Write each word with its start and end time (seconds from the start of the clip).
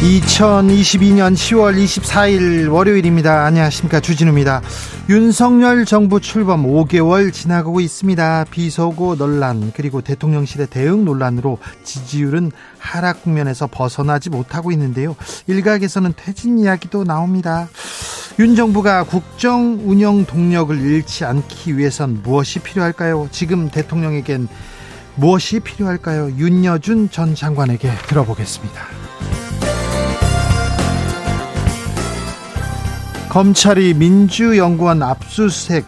2022년 0.00 1.34
10월 1.34 1.76
24일 1.76 2.72
월요일입니다. 2.72 3.44
안녕하십니까. 3.44 4.00
주진우입니다. 4.00 4.62
윤석열 5.10 5.84
정부 5.84 6.20
출범 6.20 6.64
5개월 6.64 7.30
지나가고 7.30 7.80
있습니다. 7.80 8.46
비서고 8.50 9.16
논란, 9.16 9.72
그리고 9.76 10.00
대통령실의 10.00 10.68
대응 10.68 11.04
논란으로 11.04 11.58
지지율은 11.84 12.50
하락 12.78 13.24
국면에서 13.24 13.66
벗어나지 13.66 14.30
못하고 14.30 14.72
있는데요. 14.72 15.16
일각에서는 15.48 16.14
퇴진 16.16 16.58
이야기도 16.58 17.04
나옵니다. 17.04 17.68
윤 18.38 18.56
정부가 18.56 19.04
국정 19.04 19.80
운영 19.84 20.24
동력을 20.24 20.80
잃지 20.80 21.26
않기 21.26 21.76
위해선 21.76 22.22
무엇이 22.22 22.60
필요할까요? 22.60 23.28
지금 23.32 23.70
대통령에겐 23.70 24.48
무엇이 25.16 25.60
필요할까요? 25.60 26.30
윤여준 26.38 27.10
전 27.10 27.34
장관에게 27.34 27.90
들어보겠습니다. 28.06 28.99
검찰이 33.30 33.94
민주연구원 33.94 35.04
압수수색 35.04 35.86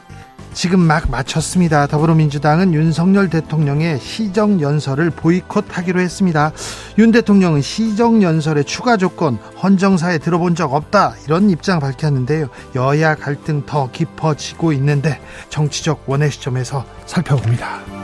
지금 0.52 0.78
막 0.78 1.10
마쳤습니다. 1.10 1.88
더불어민주당은 1.88 2.72
윤석열 2.72 3.28
대통령의 3.30 3.98
시정연설을 3.98 5.10
보이콧하기로 5.10 5.98
했습니다. 5.98 6.52
윤 6.98 7.10
대통령은 7.10 7.60
시정연설의 7.60 8.64
추가 8.64 8.96
조건 8.96 9.38
헌정사에 9.60 10.18
들어본 10.18 10.54
적 10.54 10.72
없다 10.72 11.14
이런 11.24 11.50
입장 11.50 11.80
밝혔는데요. 11.80 12.46
여야 12.76 13.16
갈등 13.16 13.66
더 13.66 13.90
깊어지고 13.90 14.72
있는데 14.74 15.20
정치적 15.48 16.04
원의 16.06 16.30
시점에서 16.30 16.84
살펴봅니다. 17.06 18.01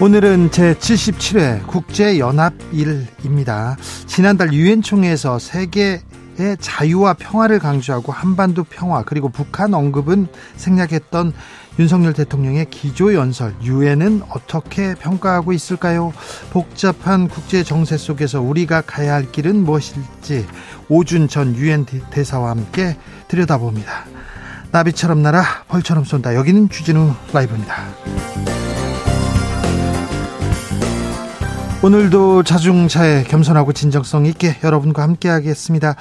오늘은 0.00 0.50
제77회 0.50 1.66
국제연합일입니다. 1.66 3.76
지난달 4.06 4.52
유엔 4.52 4.80
총회에서 4.80 5.40
세계의 5.40 6.56
자유와 6.60 7.14
평화를 7.14 7.58
강조하고 7.58 8.12
한반도 8.12 8.62
평화 8.62 9.02
그리고 9.02 9.28
북한 9.28 9.74
언급은 9.74 10.28
생략했던 10.54 11.32
윤석열 11.80 12.12
대통령의 12.12 12.70
기조연설 12.70 13.56
유엔은 13.60 14.22
어떻게 14.28 14.94
평가하고 14.94 15.52
있을까요? 15.52 16.12
복잡한 16.50 17.26
국제 17.26 17.64
정세 17.64 17.96
속에서 17.96 18.40
우리가 18.40 18.82
가야 18.82 19.14
할 19.14 19.32
길은 19.32 19.64
무엇일지 19.64 20.46
오준 20.88 21.26
전 21.26 21.56
유엔 21.56 21.84
대사와 22.10 22.50
함께 22.50 22.96
들여다봅니다. 23.26 24.04
나비처럼 24.70 25.22
날아 25.22 25.64
벌처럼 25.66 26.04
쏜다. 26.04 26.36
여기는 26.36 26.68
주진우 26.68 27.14
라이브입니다. 27.32 28.57
오늘도 31.80 32.42
자중차에 32.42 33.22
겸손하고 33.24 33.72
진정성 33.72 34.26
있게 34.26 34.56
여러분과 34.64 35.02
함께 35.02 35.28
하겠습니다. 35.28 35.94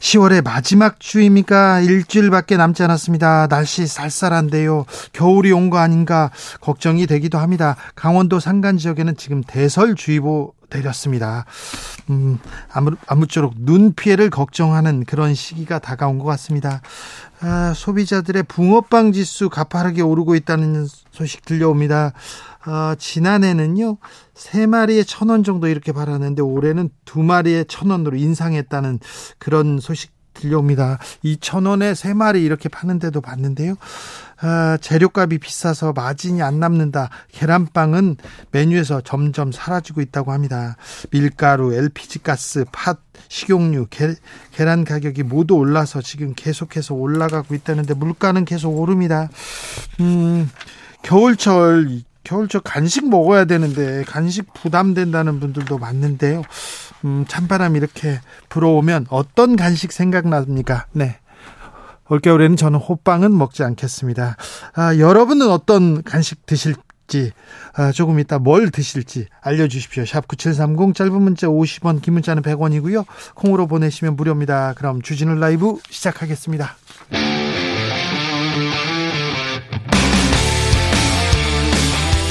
10월의 0.00 0.42
마지막 0.42 1.00
주입니까? 1.00 1.80
일주일밖에 1.80 2.56
남지 2.56 2.82
않았습니다. 2.84 3.46
날씨 3.48 3.86
쌀쌀한데요. 3.86 4.86
겨울이 5.12 5.52
온 5.52 5.68
거 5.68 5.78
아닌가 5.78 6.30
걱정이 6.62 7.06
되기도 7.06 7.36
합니다. 7.36 7.76
강원도 7.94 8.40
산간 8.40 8.78
지역에는 8.78 9.16
지금 9.18 9.42
대설주의보 9.42 10.54
내렸습니다. 10.70 11.44
음, 12.08 12.38
아무, 12.72 12.92
아무쪼록 13.06 13.52
눈 13.58 13.92
피해를 13.92 14.30
걱정하는 14.30 15.04
그런 15.04 15.34
시기가 15.34 15.78
다가온 15.78 16.18
것 16.18 16.24
같습니다. 16.24 16.80
아, 17.40 17.72
소비자들의 17.76 18.44
붕어빵 18.44 19.12
지수 19.12 19.50
가파르게 19.50 20.00
오르고 20.00 20.36
있다는 20.36 20.86
소식 21.12 21.44
들려옵니다. 21.44 22.12
어, 22.68 22.94
지난해는요, 22.98 23.96
세 24.34 24.66
마리에 24.66 25.02
천 25.02 25.30
원 25.30 25.42
정도 25.42 25.68
이렇게 25.68 25.90
팔았는데 25.92 26.42
올해는 26.42 26.90
두 27.06 27.22
마리에 27.22 27.64
천 27.64 27.88
원으로 27.90 28.16
인상했다는 28.16 29.00
그런 29.38 29.78
소식 29.80 30.12
들려옵니다. 30.34 30.98
2천 31.24 31.66
원에 31.66 31.94
세 31.94 32.14
마리 32.14 32.44
이렇게 32.44 32.68
파는데도 32.68 33.20
봤는데요. 33.20 33.74
아, 34.40 34.78
재료값이 34.80 35.38
비싸서 35.38 35.92
마진이 35.94 36.42
안 36.42 36.60
남는다. 36.60 37.08
계란빵은 37.32 38.16
메뉴에서 38.52 39.00
점점 39.00 39.50
사라지고 39.50 40.00
있다고 40.00 40.30
합니다. 40.32 40.76
밀가루, 41.10 41.74
LPG 41.74 42.20
가스, 42.20 42.64
팥, 42.70 43.00
식용유, 43.28 43.86
게, 43.90 44.14
계란 44.52 44.84
가격이 44.84 45.24
모두 45.24 45.54
올라서 45.56 46.02
지금 46.02 46.34
계속해서 46.36 46.94
올라가고 46.94 47.54
있다는데 47.56 47.94
물가는 47.94 48.44
계속 48.44 48.78
오릅니다. 48.78 49.28
음, 50.00 50.48
겨울철 51.02 52.02
겨울철 52.28 52.60
간식 52.60 53.08
먹어야 53.08 53.46
되는데 53.46 54.04
간식 54.04 54.52
부담된다는 54.52 55.40
분들도 55.40 55.78
많는데요. 55.78 56.42
음, 57.06 57.24
찬바람 57.26 57.74
이렇게 57.74 58.20
불어오면 58.50 59.06
어떤 59.08 59.56
간식 59.56 59.92
생각납니까? 59.92 60.86
네. 60.92 61.16
올겨울에는 62.10 62.56
저는 62.56 62.78
호빵은 62.80 63.36
먹지 63.36 63.64
않겠습니다. 63.64 64.36
아, 64.74 64.96
여러분은 64.96 65.50
어떤 65.50 66.02
간식 66.02 66.44
드실지 66.44 67.32
아, 67.74 67.92
조금 67.92 68.18
이따 68.18 68.38
뭘 68.38 68.70
드실지 68.70 69.28
알려주십시오. 69.40 70.04
샵 70.04 70.28
9730 70.28 70.94
짧은 70.94 71.22
문자 71.22 71.46
50원 71.46 72.02
긴 72.02 72.12
문자는 72.14 72.42
100원이고요. 72.42 73.06
콩으로 73.36 73.66
보내시면 73.66 74.16
무료입니다. 74.16 74.74
그럼 74.74 75.00
주진우 75.00 75.34
라이브 75.36 75.78
시작하겠습니다. 75.88 76.76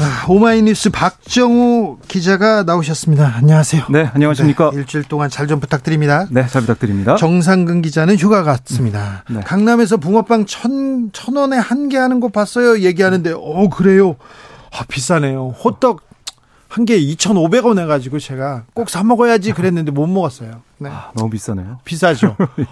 아, 0.00 0.26
오마이뉴스 0.28 0.90
박정우 0.90 1.98
기자가 2.06 2.62
나오셨습니다. 2.62 3.32
안녕하세요. 3.36 3.86
네, 3.90 4.08
안녕하십니까. 4.14 4.70
네, 4.72 4.78
일주일 4.78 5.02
동안 5.04 5.28
잘 5.28 5.48
좀 5.48 5.58
부탁드립니다. 5.60 6.26
네, 6.30 6.46
잘 6.46 6.60
부탁드립니다. 6.60 7.16
정상근 7.16 7.82
기자는 7.82 8.16
휴가 8.16 8.42
갔습니다. 8.44 9.24
네. 9.30 9.40
강남에서 9.40 9.96
붕어빵 9.96 10.46
천, 10.46 11.10
천 11.12 11.36
원에 11.36 11.56
한 11.56 11.88
개 11.88 11.96
하는 11.96 12.20
거 12.20 12.28
봤어요. 12.28 12.80
얘기하는데, 12.80 13.32
어, 13.34 13.68
그래요. 13.70 14.16
아, 14.72 14.84
비싸네요. 14.86 15.48
호떡 15.64 16.02
한 16.68 16.84
개에 16.84 16.98
2,500원 17.00 17.78
해가지고 17.80 18.18
제가 18.18 18.64
꼭 18.74 18.90
사 18.90 19.02
먹어야지 19.02 19.52
그랬는데 19.52 19.90
못 19.90 20.06
먹었어요. 20.06 20.60
네. 20.78 20.90
아, 20.90 21.10
너무 21.16 21.30
비싸네요. 21.30 21.78
비싸죠. 21.84 22.36
예. 22.60 22.66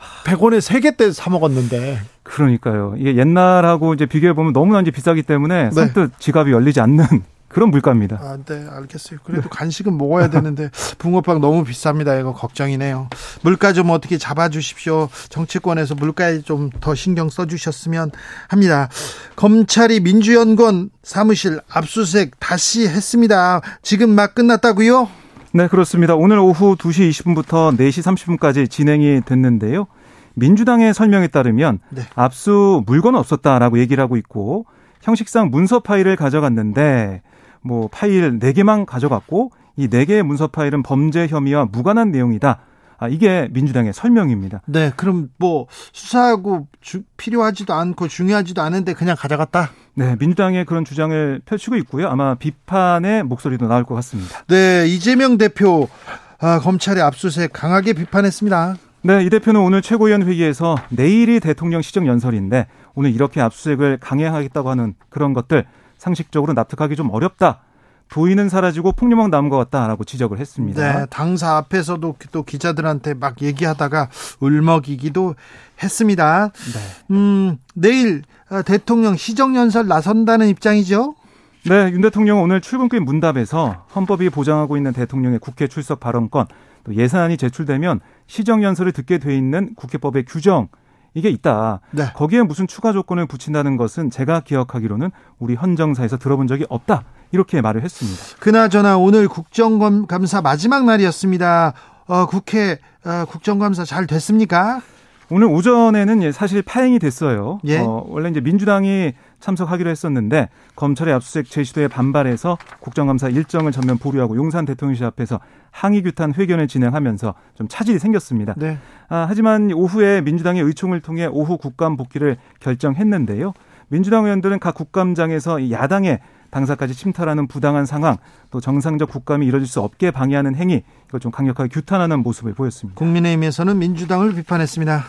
아유, 0.00 0.36
100원에 0.36 0.58
3개 0.60 0.96
때 0.96 1.12
사 1.12 1.30
먹었는데. 1.30 2.00
그러니까요. 2.22 2.94
이게 2.96 3.16
옛날하고 3.16 3.94
이제 3.94 4.06
비교해 4.06 4.32
보면 4.32 4.52
너무나 4.52 4.80
이제 4.80 4.90
비싸기 4.90 5.22
때문에 5.24 5.64
네. 5.64 5.70
선뜻 5.70 6.12
지갑이 6.18 6.52
열리지 6.52 6.80
않는 6.80 7.04
그런 7.48 7.70
물가입니다. 7.72 8.16
아, 8.22 8.38
네, 8.46 8.64
알겠어요. 8.70 9.18
그래도 9.24 9.48
간식은 9.48 9.98
먹어야 9.98 10.30
되는데 10.30 10.70
붕어빵 10.98 11.40
너무 11.40 11.64
비쌉니다. 11.64 12.20
이거 12.20 12.32
걱정이네요. 12.32 13.08
물가 13.42 13.72
좀 13.72 13.90
어떻게 13.90 14.18
잡아주십시오. 14.18 15.08
정치권에서 15.30 15.96
물가에 15.96 16.42
좀 16.42 16.70
더 16.80 16.94
신경 16.94 17.28
써주셨으면 17.28 18.12
합니다. 18.46 18.88
검찰이 19.34 19.98
민주연구원 20.00 20.90
사무실 21.02 21.60
압수수색 21.68 22.38
다시 22.38 22.86
했습니다. 22.86 23.60
지금 23.82 24.10
막 24.10 24.36
끝났다고요? 24.36 25.08
네, 25.52 25.66
그렇습니다. 25.66 26.14
오늘 26.14 26.38
오후 26.38 26.76
2시 26.76 27.10
20분부터 27.10 27.76
4시 27.76 28.38
30분까지 28.38 28.70
진행이 28.70 29.22
됐는데요. 29.24 29.86
민주당의 30.34 30.94
설명에 30.94 31.26
따르면 31.26 31.80
네. 31.90 32.02
압수 32.14 32.84
물건은 32.86 33.18
없었다라고 33.18 33.80
얘기를 33.80 34.00
하고 34.00 34.16
있고 34.16 34.66
형식상 35.02 35.50
문서 35.50 35.80
파일을 35.80 36.14
가져갔는데 36.14 37.22
뭐 37.62 37.88
파일 37.90 38.38
4개만 38.38 38.86
가져갔고 38.86 39.50
이 39.76 39.88
4개의 39.88 40.22
문서 40.22 40.46
파일은 40.46 40.84
범죄 40.84 41.26
혐의와 41.26 41.66
무관한 41.72 42.12
내용이다. 42.12 42.60
아, 42.98 43.08
이게 43.08 43.48
민주당의 43.50 43.92
설명입니다. 43.92 44.60
네, 44.66 44.92
그럼 44.94 45.30
뭐 45.38 45.66
수사하고 45.92 46.68
주, 46.80 47.02
필요하지도 47.16 47.72
않고 47.72 48.08
중요하지도 48.08 48.60
않은데 48.60 48.92
그냥 48.92 49.16
가져갔다? 49.18 49.70
네, 49.94 50.16
민주당의 50.18 50.64
그런 50.64 50.84
주장을 50.84 51.40
펼치고 51.44 51.76
있고요. 51.76 52.08
아마 52.08 52.34
비판의 52.34 53.24
목소리도 53.24 53.66
나올 53.68 53.84
것 53.84 53.94
같습니다. 53.96 54.44
네, 54.48 54.86
이재명 54.86 55.38
대표 55.38 55.88
아, 56.38 56.58
검찰의 56.60 57.02
압수수색 57.02 57.52
강하게 57.52 57.92
비판했습니다. 57.92 58.76
네, 59.02 59.24
이 59.24 59.30
대표는 59.30 59.60
오늘 59.60 59.82
최고위원 59.82 60.22
회의에서 60.22 60.76
내일이 60.90 61.40
대통령 61.40 61.82
시정 61.82 62.06
연설인데 62.06 62.66
오늘 62.94 63.10
이렇게 63.10 63.40
압수수색을 63.40 63.98
강행하겠다고 63.98 64.70
하는 64.70 64.94
그런 65.08 65.32
것들 65.32 65.64
상식적으로 65.98 66.52
납득하기 66.54 66.96
좀 66.96 67.10
어렵다. 67.10 67.60
도의는 68.10 68.48
사라지고 68.48 68.92
폭력만 68.92 69.30
남은 69.30 69.50
것 69.50 69.56
같다라고 69.56 70.04
지적을 70.04 70.38
했습니다. 70.38 71.00
네, 71.00 71.06
당사 71.10 71.56
앞에서도 71.56 72.16
또 72.32 72.42
기자들한테 72.42 73.14
막 73.14 73.40
얘기하다가 73.40 74.08
울먹이기도 74.40 75.36
했습니다. 75.82 76.48
네. 76.48 77.14
음, 77.14 77.58
내일 77.74 78.22
어, 78.50 78.62
대통령 78.62 79.16
시정연설 79.16 79.86
나선다는 79.86 80.48
입장이죠? 80.48 81.14
네, 81.66 81.90
윤 81.92 82.00
대통령은 82.00 82.42
오늘 82.42 82.60
출근길 82.60 83.00
문답에서 83.00 83.86
헌법이 83.94 84.30
보장하고 84.30 84.76
있는 84.76 84.92
대통령의 84.92 85.38
국회 85.38 85.68
출석 85.68 86.00
발언권, 86.00 86.46
또 86.84 86.94
예산안이 86.94 87.36
제출되면 87.36 88.00
시정연설을 88.26 88.92
듣게 88.92 89.18
돼 89.18 89.36
있는 89.36 89.74
국회법의 89.76 90.24
규정, 90.24 90.68
이게 91.14 91.28
있다. 91.28 91.80
네. 91.90 92.04
거기에 92.14 92.42
무슨 92.42 92.66
추가 92.66 92.92
조건을 92.92 93.26
붙인다는 93.26 93.76
것은 93.76 94.10
제가 94.10 94.40
기억하기로는 94.40 95.10
우리 95.38 95.54
헌정사에서 95.54 96.18
들어본 96.18 96.46
적이 96.46 96.66
없다. 96.68 97.04
이렇게 97.32 97.60
말을 97.60 97.82
했습니다. 97.82 98.36
그나저나 98.40 98.98
오늘 98.98 99.28
국정감사 99.28 100.42
마지막 100.42 100.84
날이었습니다. 100.84 101.72
어, 102.06 102.26
국회 102.26 102.78
어, 103.04 103.24
국정감사 103.26 103.84
잘 103.84 104.06
됐습니까? 104.06 104.80
오늘 105.32 105.46
오전에는 105.46 106.32
사실 106.32 106.60
파행이 106.60 106.98
됐어요. 106.98 107.60
예? 107.64 107.78
어, 107.78 108.04
원래 108.08 108.28
이제 108.28 108.40
민주당이 108.40 109.12
참석하기로 109.38 109.88
했었는데 109.88 110.48
검찰의 110.74 111.14
압수수색 111.14 111.48
제시도에 111.48 111.86
반발해서 111.86 112.58
국정감사 112.80 113.28
일정을 113.28 113.70
전면 113.70 113.96
보류하고 113.98 114.36
용산 114.36 114.64
대통령실 114.64 115.06
앞에서 115.06 115.38
항의 115.70 116.02
규탄 116.02 116.34
회견을 116.34 116.66
진행하면서 116.66 117.34
좀 117.54 117.68
차질이 117.68 118.00
생겼습니다. 118.00 118.54
네. 118.56 118.78
아, 119.08 119.26
하지만 119.28 119.70
오후에 119.72 120.20
민주당의 120.20 120.62
의총을 120.62 121.00
통해 121.00 121.26
오후 121.26 121.56
국감 121.58 121.96
복귀를 121.96 122.36
결정했는데요. 122.58 123.52
민주당 123.86 124.24
의원들은 124.24 124.58
각 124.58 124.74
국감장에서 124.74 125.70
야당의 125.70 126.20
당사까지 126.50 126.94
침탈하는 126.94 127.46
부당한 127.46 127.86
상황, 127.86 128.16
또 128.50 128.60
정상적 128.60 129.10
국감이 129.10 129.46
이뤄질 129.46 129.66
수 129.66 129.80
없게 129.80 130.10
방해하는 130.10 130.54
행위, 130.56 130.82
이걸 131.08 131.20
좀 131.20 131.30
강력하게 131.30 131.68
규탄하는 131.68 132.22
모습을 132.22 132.54
보였습니다. 132.54 132.98
국민의힘에서는 132.98 133.78
민주당을 133.78 134.34
비판했습니다. 134.34 135.04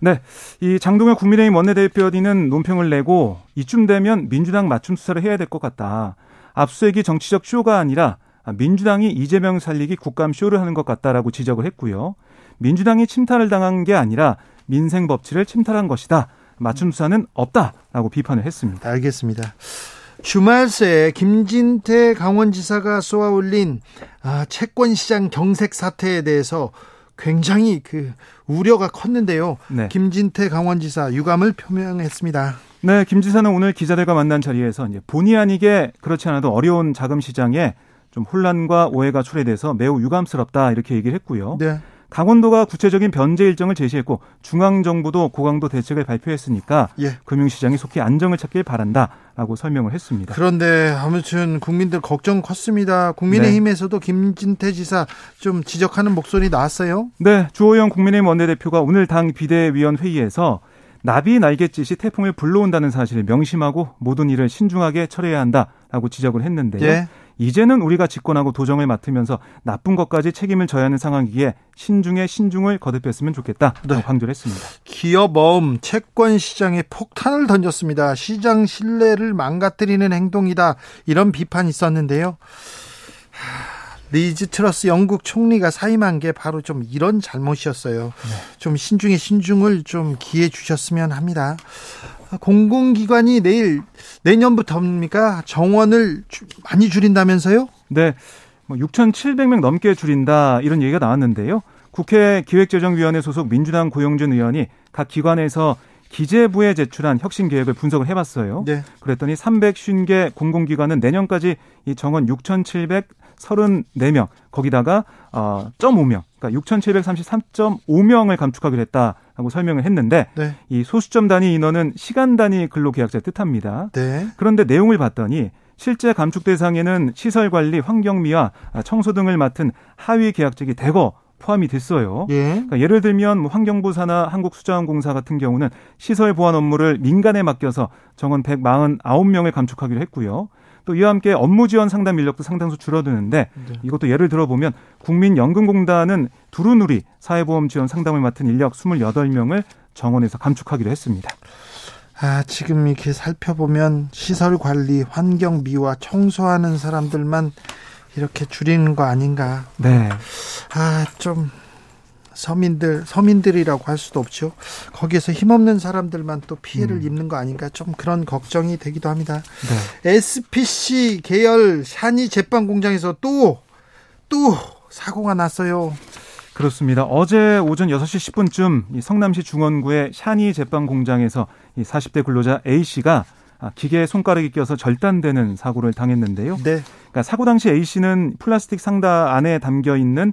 네. 0.00 0.20
이 0.60 0.78
장동현 0.78 1.16
국민의힘 1.16 1.56
원내대표는 1.56 2.48
논평을 2.50 2.88
내고 2.88 3.38
이쯤 3.56 3.86
되면 3.86 4.28
민주당 4.28 4.68
맞춤 4.68 4.94
수사를 4.94 5.20
해야 5.22 5.36
될 5.36 5.48
것 5.48 5.60
같다. 5.60 6.14
압수수색이 6.54 7.02
정치적 7.02 7.44
쇼가 7.44 7.78
아니라 7.78 8.16
민주당이 8.56 9.10
이재명 9.10 9.58
살리기 9.58 9.96
국감 9.96 10.32
쇼를 10.32 10.60
하는 10.60 10.72
것 10.72 10.84
같다라고 10.84 11.30
지적을 11.30 11.66
했고요. 11.66 12.14
민주당이 12.58 13.06
침탈을 13.06 13.48
당한 13.48 13.84
게 13.84 13.94
아니라 13.94 14.36
민생 14.66 15.06
법치를 15.06 15.46
침탈한 15.46 15.88
것이다. 15.88 16.28
맞춤 16.58 16.90
수사는 16.90 17.26
없다라고 17.34 18.08
비판을 18.08 18.44
했습니다. 18.44 18.88
알겠습니다. 18.88 19.54
주말 20.22 20.68
새 20.68 21.12
김진태 21.14 22.14
강원지사가 22.14 23.00
쏘아올린 23.00 23.80
아, 24.22 24.44
채권시장 24.48 25.30
경색 25.30 25.74
사태에 25.74 26.22
대해서 26.22 26.70
굉장히 27.16 27.80
그 27.82 28.12
우려가 28.46 28.88
컸는데요. 28.88 29.58
네. 29.68 29.88
김진태 29.88 30.48
강원지사 30.48 31.12
유감을 31.12 31.52
표명했습니다. 31.52 32.56
네, 32.80 33.04
김 33.04 33.20
지사는 33.20 33.50
오늘 33.50 33.72
기자들과 33.72 34.14
만난 34.14 34.40
자리에서 34.40 34.86
이제 34.86 35.00
본의 35.06 35.36
아니게 35.36 35.92
그렇지 36.00 36.28
않아도 36.28 36.50
어려운 36.50 36.94
자금 36.94 37.20
시장에 37.20 37.74
좀 38.12 38.22
혼란과 38.22 38.90
오해가 38.92 39.22
초래돼서 39.22 39.74
매우 39.74 40.00
유감스럽다 40.00 40.70
이렇게 40.72 40.94
얘기를 40.94 41.14
했고요. 41.16 41.56
네. 41.58 41.80
강원도가 42.10 42.64
구체적인 42.64 43.10
변제 43.10 43.44
일정을 43.44 43.74
제시했고 43.74 44.20
중앙 44.42 44.82
정부도 44.82 45.28
고강도 45.28 45.68
대책을 45.68 46.04
발표했으니까 46.04 46.88
예. 47.00 47.18
금융시장이 47.24 47.76
속히 47.76 48.00
안정을 48.00 48.38
찾길 48.38 48.62
바란다라고 48.62 49.56
설명을 49.56 49.92
했습니다. 49.92 50.34
그런데 50.34 50.94
아무튼 50.98 51.60
국민들 51.60 52.00
걱정 52.00 52.40
컸습니다. 52.40 53.12
국민의힘에서도 53.12 54.00
네. 54.00 54.06
김진태 54.06 54.72
지사 54.72 55.06
좀 55.38 55.62
지적하는 55.62 56.14
목소리 56.14 56.48
나왔어요. 56.48 57.10
네, 57.18 57.48
주호영 57.52 57.90
국민의힘 57.90 58.26
원내대표가 58.26 58.80
오늘 58.80 59.06
당 59.06 59.32
비대위원 59.32 59.98
회의에서 59.98 60.60
나비 61.02 61.38
날갯짓이 61.38 61.96
태풍을 61.96 62.32
불러온다는 62.32 62.90
사실을 62.90 63.22
명심하고 63.24 63.90
모든 63.98 64.30
일을 64.30 64.48
신중하게 64.48 65.06
처리해야 65.06 65.40
한다라고 65.40 66.08
지적을 66.08 66.42
했는데요. 66.42 66.82
예. 66.88 67.08
이제는 67.38 67.80
우리가 67.82 68.06
집권하고 68.06 68.52
도정을 68.52 68.86
맡으면서 68.86 69.38
나쁜 69.62 69.96
것까지 69.96 70.32
책임을 70.32 70.66
져야 70.66 70.84
하는 70.84 70.98
상황이기에 70.98 71.54
신중에 71.76 72.26
신중을 72.26 72.78
거듭했으면 72.78 73.32
좋겠다. 73.32 73.74
네. 73.86 74.02
강조를 74.02 74.30
했습니다. 74.30 74.60
기업 74.84 75.36
어음 75.36 75.78
채권 75.80 76.38
시장에 76.38 76.82
폭탄을 76.90 77.46
던졌습니다. 77.46 78.14
시장 78.14 78.66
신뢰를 78.66 79.34
망가뜨리는 79.34 80.12
행동이다. 80.12 80.76
이런 81.06 81.32
비판이 81.32 81.68
있었는데요. 81.68 82.36
리즈 84.10 84.46
트러스 84.46 84.86
영국 84.86 85.22
총리가 85.22 85.70
사임한 85.70 86.18
게 86.18 86.32
바로 86.32 86.62
좀 86.62 86.82
이런 86.90 87.20
잘못이었어요. 87.20 88.04
네. 88.04 88.56
좀 88.56 88.76
신중에 88.76 89.16
신중을 89.16 89.84
좀 89.84 90.16
기해 90.18 90.48
주셨으면 90.48 91.12
합니다. 91.12 91.56
공공기관이 92.40 93.40
내일 93.40 93.82
내년부터입니까? 94.22 95.42
정원을 95.44 96.24
많이 96.64 96.88
줄인다면서요? 96.88 97.68
네. 97.88 98.14
뭐 98.66 98.76
6,700명 98.76 99.60
넘게 99.60 99.94
줄인다 99.94 100.60
이런 100.60 100.82
얘기가 100.82 100.98
나왔는데요. 100.98 101.62
국회 101.90 102.42
기획재정위원회 102.46 103.20
소속 103.20 103.48
민주당 103.48 103.90
고용준 103.90 104.32
의원이 104.32 104.68
각 104.92 105.08
기관에서 105.08 105.76
기재부에 106.10 106.74
제출한 106.74 107.18
혁신 107.20 107.48
계획을 107.48 107.74
분석을 107.74 108.06
해봤어요. 108.08 108.64
네. 108.66 108.82
그랬더니 109.00 109.34
350개 109.34 110.34
공공기관은 110.34 111.00
내년까지 111.00 111.56
이 111.86 111.94
정원 111.94 112.26
6,734명 112.26 114.28
거기다가 114.50 115.04
어 115.32 115.70
0.5명 115.78 116.22
그러니까 116.38 116.60
6,733.5명을 116.60 118.36
감축하기로 118.36 118.80
했다라고 118.82 119.50
설명을 119.50 119.84
했는데 119.84 120.28
네. 120.36 120.54
이 120.68 120.84
소수점 120.84 121.28
단위 121.28 121.54
인원은 121.54 121.92
시간 121.96 122.36
단위 122.36 122.66
근로계약자 122.68 123.20
뜻합니다. 123.20 123.90
네. 123.92 124.26
그런데 124.36 124.64
내용을 124.64 124.98
봤더니 124.98 125.50
실제 125.76 126.12
감축 126.12 126.44
대상에는 126.44 127.12
시설 127.14 127.50
관리, 127.50 127.78
환경미화, 127.78 128.50
청소 128.84 129.12
등을 129.12 129.36
맡은 129.36 129.70
하위 129.96 130.32
계약직이 130.32 130.74
대거 130.74 131.12
포함이 131.38 131.68
됐어요. 131.68 132.26
예. 132.30 132.50
그러니까 132.50 132.80
예를 132.80 133.00
들면 133.00 133.38
뭐 133.38 133.50
환경부 133.50 133.92
산하 133.92 134.26
한국수자원공사 134.26 135.12
같은 135.12 135.38
경우는 135.38 135.70
시설 135.96 136.34
보안 136.34 136.54
업무를 136.54 136.98
민간에 136.98 137.42
맡겨서 137.42 137.90
정원 138.16 138.42
149명을 138.42 139.52
감축하기로 139.52 140.00
했고요. 140.00 140.48
또 140.88 140.94
이와 140.94 141.10
함께 141.10 141.34
업무 141.34 141.68
지원 141.68 141.90
상담 141.90 142.18
인력도 142.18 142.42
상당수 142.42 142.78
줄어드는데 142.78 143.50
네. 143.52 143.72
이것도 143.82 144.08
예를 144.08 144.30
들어보면 144.30 144.72
국민연금공단은 145.00 146.30
두루누리 146.50 147.02
사회보험 147.20 147.68
지원 147.68 147.88
상담을 147.88 148.22
맡은 148.22 148.46
인력 148.46 148.72
28명을 148.72 149.64
정원에서 149.92 150.38
감축하기로 150.38 150.90
했습니다. 150.90 151.28
아, 152.20 152.42
지금 152.46 152.88
이렇게 152.88 153.12
살펴보면 153.12 154.08
시설 154.12 154.56
관리, 154.56 155.02
환경 155.02 155.62
미화, 155.62 155.94
청소하는 155.94 156.78
사람들만 156.78 157.52
이렇게 158.16 158.46
줄이는 158.46 158.96
거 158.96 159.04
아닌가. 159.04 159.66
네. 159.76 160.08
아, 160.74 161.04
좀 161.18 161.50
서민들 162.38 163.02
서민들이라고 163.04 163.82
할 163.84 163.98
수도 163.98 164.20
없죠. 164.20 164.52
거기에서 164.92 165.32
힘없는 165.32 165.80
사람들만 165.80 166.42
또 166.46 166.54
피해를 166.54 166.96
음. 166.96 167.02
입는 167.02 167.28
거 167.28 167.36
아닌가 167.36 167.68
좀 167.68 167.92
그런 167.96 168.24
걱정이 168.24 168.76
되기도 168.76 169.08
합니다. 169.08 169.42
네. 170.04 170.10
SPC 170.12 171.20
계열 171.24 171.84
샤니 171.84 172.28
제빵 172.28 172.68
공장에서 172.68 173.16
또또 173.20 174.56
사고가 174.88 175.34
났어요. 175.34 175.92
그렇습니다. 176.54 177.02
어제 177.02 177.58
오전 177.58 177.88
6시 177.88 178.32
10분쯤 178.32 179.00
성남시 179.02 179.42
중원구의 179.42 180.12
샤니 180.14 180.52
제빵 180.52 180.86
공장에서 180.86 181.48
이 181.76 181.82
40대 181.82 182.24
근로자 182.24 182.60
A 182.68 182.84
씨가 182.84 183.24
기계에 183.74 184.06
손가락이 184.06 184.52
껴서 184.52 184.76
절단되는 184.76 185.56
사고를 185.56 185.92
당했는데요. 185.92 186.56
네. 186.58 186.82
그러니까 187.10 187.22
사고 187.24 187.44
당시 187.44 187.68
A 187.68 187.84
씨는 187.84 188.34
플라스틱 188.38 188.78
상자 188.78 189.32
안에 189.32 189.58
담겨 189.58 189.96
있는 189.96 190.32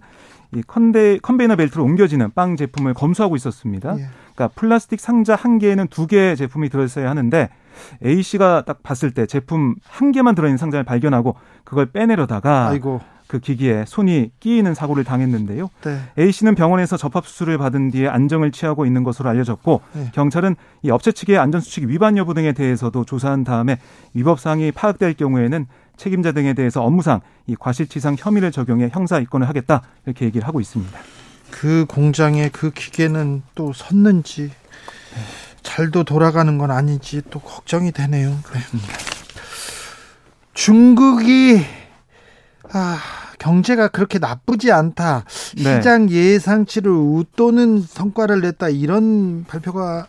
이 0.55 0.63
컨데 0.63 1.19
컨베이어 1.22 1.55
벨트로 1.55 1.83
옮겨지는 1.83 2.31
빵 2.33 2.55
제품을 2.55 2.93
검수하고 2.93 3.35
있었습니다. 3.35 3.97
예. 4.00 4.07
그러니까 4.33 4.47
플라스틱 4.59 5.00
상자 5.00 5.35
한 5.35 5.59
개에는 5.59 5.88
두 5.88 6.07
개의 6.07 6.35
제품이 6.35 6.69
들어있어야 6.69 7.09
하는데 7.09 7.50
A 8.05 8.21
씨가 8.21 8.63
딱 8.65 8.83
봤을 8.83 9.12
때 9.12 9.25
제품 9.25 9.75
한 9.88 10.12
개만 10.12 10.35
들어있는 10.35 10.57
상자를 10.57 10.83
발견하고 10.83 11.35
그걸 11.63 11.88
빼내려다가 11.88 12.67
아이고. 12.67 13.01
그 13.27 13.39
기기에 13.39 13.85
손이 13.88 14.31
끼이는 14.39 14.75
사고를 14.75 15.03
당했는데요. 15.03 15.69
네. 15.83 16.00
A 16.19 16.31
씨는 16.31 16.53
병원에서 16.53 16.95
접합 16.95 17.25
수술을 17.25 17.57
받은 17.57 17.89
뒤에 17.89 18.07
안정을 18.07 18.51
취하고 18.51 18.85
있는 18.85 19.03
것으로 19.03 19.29
알려졌고 19.29 19.81
네. 19.93 20.12
경찰은 20.13 20.55
이 20.83 20.91
업체 20.91 21.12
측의 21.12 21.38
안전 21.38 21.59
수칙 21.59 21.85
위반 21.85 22.17
여부 22.17 22.35
등에 22.35 22.51
대해서도 22.51 23.03
조사한 23.03 23.43
다음에 23.43 23.79
위법 24.13 24.39
사항이 24.39 24.71
파악될 24.71 25.15
경우에는 25.15 25.65
책임자 25.97 26.31
등에 26.31 26.53
대해서 26.53 26.83
업무상 26.83 27.21
이 27.47 27.55
과실치상 27.55 28.15
혐의를 28.17 28.51
적용해 28.51 28.89
형사 28.91 29.19
입건을 29.19 29.47
하겠다 29.47 29.81
이렇게 30.05 30.25
얘기를 30.25 30.47
하고 30.47 30.59
있습니다. 30.59 30.97
그 31.51 31.85
공장에 31.87 32.49
그 32.49 32.71
기계는 32.71 33.43
또 33.55 33.71
섰는지 33.73 34.51
잘도 35.63 36.03
돌아가는 36.03 36.57
건 36.57 36.71
아닌지 36.71 37.21
또 37.29 37.39
걱정이 37.39 37.91
되네요. 37.91 38.29
네. 38.29 38.59
중국이 40.53 41.65
아, 42.71 42.97
경제가 43.39 43.89
그렇게 43.89 44.19
나쁘지 44.19 44.71
않다. 44.71 45.23
네. 45.57 45.77
시장 45.77 46.09
예상치를 46.09 46.91
웃도는 46.91 47.81
성과를 47.81 48.41
냈다. 48.41 48.69
이런 48.69 49.45
발표가 49.45 50.07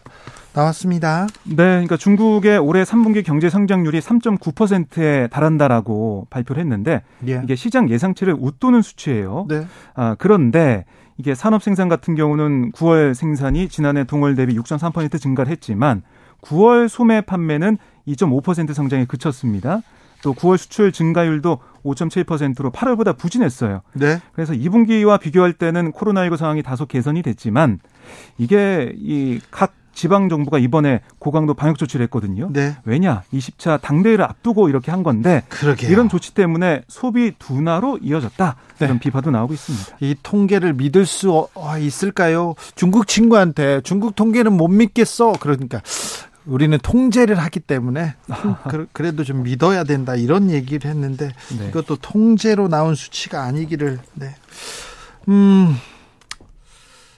나왔습니다. 0.56 1.26
네, 1.44 1.54
그러니까 1.54 1.96
중국의 1.96 2.58
올해 2.58 2.82
3분기 2.82 3.22
경제 3.25 3.50
성장률이 3.50 4.00
3.9%에 4.00 5.28
달한다라고 5.28 6.26
발표를 6.30 6.60
했는데 6.62 7.02
예. 7.28 7.40
이게 7.44 7.54
시장 7.54 7.90
예상치를 7.90 8.34
웃도는 8.38 8.82
수치예요. 8.82 9.46
네. 9.48 9.66
아, 9.94 10.16
그런데 10.18 10.84
이게 11.18 11.34
산업 11.34 11.62
생산 11.62 11.88
같은 11.88 12.14
경우는 12.14 12.72
9월 12.72 13.14
생산이 13.14 13.68
지난해 13.68 14.04
동월 14.04 14.34
대비 14.34 14.56
6.3% 14.56 15.20
증가를 15.20 15.52
했지만 15.52 16.02
9월 16.42 16.88
소매 16.88 17.20
판매는 17.20 17.78
2.5% 18.08 18.72
성장에 18.72 19.04
그쳤습니다. 19.04 19.80
또 20.22 20.32
9월 20.32 20.56
수출 20.56 20.92
증가율도 20.92 21.58
5.7%로 21.84 22.70
8월보다 22.70 23.16
부진했어요. 23.16 23.82
네. 23.92 24.20
그래서 24.32 24.54
2분기와 24.54 25.20
비교할 25.20 25.52
때는 25.52 25.92
코로나19 25.92 26.36
상황이 26.36 26.62
다소 26.62 26.86
개선이 26.86 27.22
됐지만 27.22 27.78
이게 28.38 28.92
이 28.96 29.40
각 29.50 29.75
지방 29.96 30.28
정부가 30.28 30.58
이번에 30.58 31.00
고강도 31.18 31.54
방역 31.54 31.78
조치를 31.78 32.04
했거든요. 32.04 32.50
네. 32.52 32.76
왜냐? 32.84 33.22
20차 33.32 33.80
당대회를 33.80 34.24
앞두고 34.24 34.68
이렇게 34.68 34.90
한 34.90 35.02
건데 35.02 35.42
그러게요. 35.48 35.90
이런 35.90 36.10
조치 36.10 36.34
때문에 36.34 36.82
소비 36.86 37.32
둔화로 37.38 38.00
이어졌다. 38.02 38.56
네. 38.78 38.84
이런 38.84 38.98
비판도 38.98 39.30
나오고 39.30 39.54
있습니다. 39.54 39.96
이 40.00 40.14
통계를 40.22 40.74
믿을 40.74 41.06
수 41.06 41.48
어, 41.54 41.78
있을까요? 41.78 42.54
중국 42.74 43.08
친구한테 43.08 43.80
중국 43.80 44.14
통계는 44.14 44.52
못 44.52 44.68
믿겠어. 44.68 45.32
그러니까 45.40 45.80
우리는 46.44 46.78
통제를 46.80 47.38
하기 47.38 47.60
때문에 47.60 48.14
그래도 48.92 49.24
좀 49.24 49.42
믿어야 49.44 49.84
된다 49.84 50.14
이런 50.14 50.50
얘기를 50.50 50.90
했는데 50.90 51.30
네. 51.58 51.68
이것도 51.68 51.96
통제로 51.96 52.68
나온 52.68 52.94
수치가 52.94 53.44
아니기를 53.44 53.98
네. 54.14 54.34
음 55.28 55.74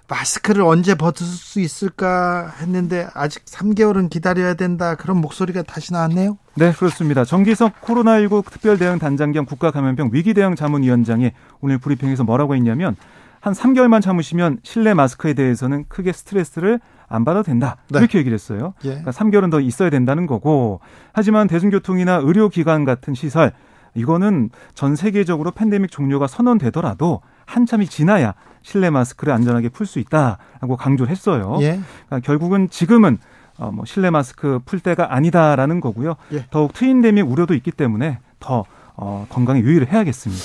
마스크를 0.09 0.63
언제 0.63 0.95
벗을 0.95 1.27
수 1.27 1.61
있을까 1.61 2.53
했는데 2.61 3.07
아직 3.15 3.45
3개월은 3.45 4.09
기다려야 4.09 4.55
된다 4.55 4.95
그런 4.95 5.19
목소리가 5.19 5.63
다시 5.63 5.93
나왔네요. 5.93 6.39
네, 6.55 6.73
그렇습니다. 6.73 7.25
정기석 7.25 7.81
코로나19 7.83 8.51
특별대응 8.51 8.99
단장 8.99 9.33
겸 9.33 9.45
국가감염병 9.45 10.11
위기대응 10.13 10.57
자문위원장이 10.57 11.33
오늘 11.61 11.79
브리핑에서 11.79 12.25
뭐라고 12.25 12.55
했냐면 12.55 12.97
한 13.41 13.53
3개월만 13.53 14.03
참으시면 14.03 14.61
실내 14.63 14.95
마스크에 14.95 15.35
대해서는 15.35 15.85
크게 15.89 16.13
스트레스를 16.13 16.81
안 17.07 17.25
받아도 17.25 17.45
된다. 17.45 17.77
네. 17.91 18.01
이렇게 18.01 18.19
얘기를 18.19 18.35
했어요. 18.35 18.75
예. 18.85 18.89
그러니까 18.89 19.11
3개월은 19.13 19.51
더 19.51 19.61
있어야 19.61 19.91
된다는 19.91 20.27
거고 20.27 20.81
하지만 21.13 21.47
대중교통이나 21.49 22.17
의료기관 22.17 22.85
같은 22.85 23.15
시설 23.15 23.53
이거는 23.95 24.51
전 24.75 24.97
세계적으로 24.97 25.51
팬데믹 25.51 25.91
종료가 25.91 26.27
선언되더라도 26.27 27.21
한참이 27.47 27.87
지나야 27.87 28.35
실내 28.63 28.91
마스크를 28.91 29.33
안전하게 29.33 29.69
풀 29.71 29.87
수 29.87 29.99
있다라고 29.99 30.77
강조를 30.77 31.11
했어요. 31.11 31.57
예. 31.61 31.81
그러니까 32.07 32.21
결국은 32.27 32.69
지금은 32.71 33.19
어, 33.59 33.71
뭐 33.73 33.85
실내 33.85 34.11
마스크 34.11 34.61
풀 34.65 34.81
때가 34.81 35.15
아니다라는 35.15 35.81
거고요. 35.81 36.15
예. 36.33 36.47
더욱 36.51 36.73
twindemic 36.75 37.29
우려도 37.29 37.55
있기 37.55 37.71
때문에 37.73 38.19
더 38.41 38.65
어, 38.95 39.27
건강에 39.31 39.61
유의를 39.61 39.93
해야겠습니다. 39.93 40.45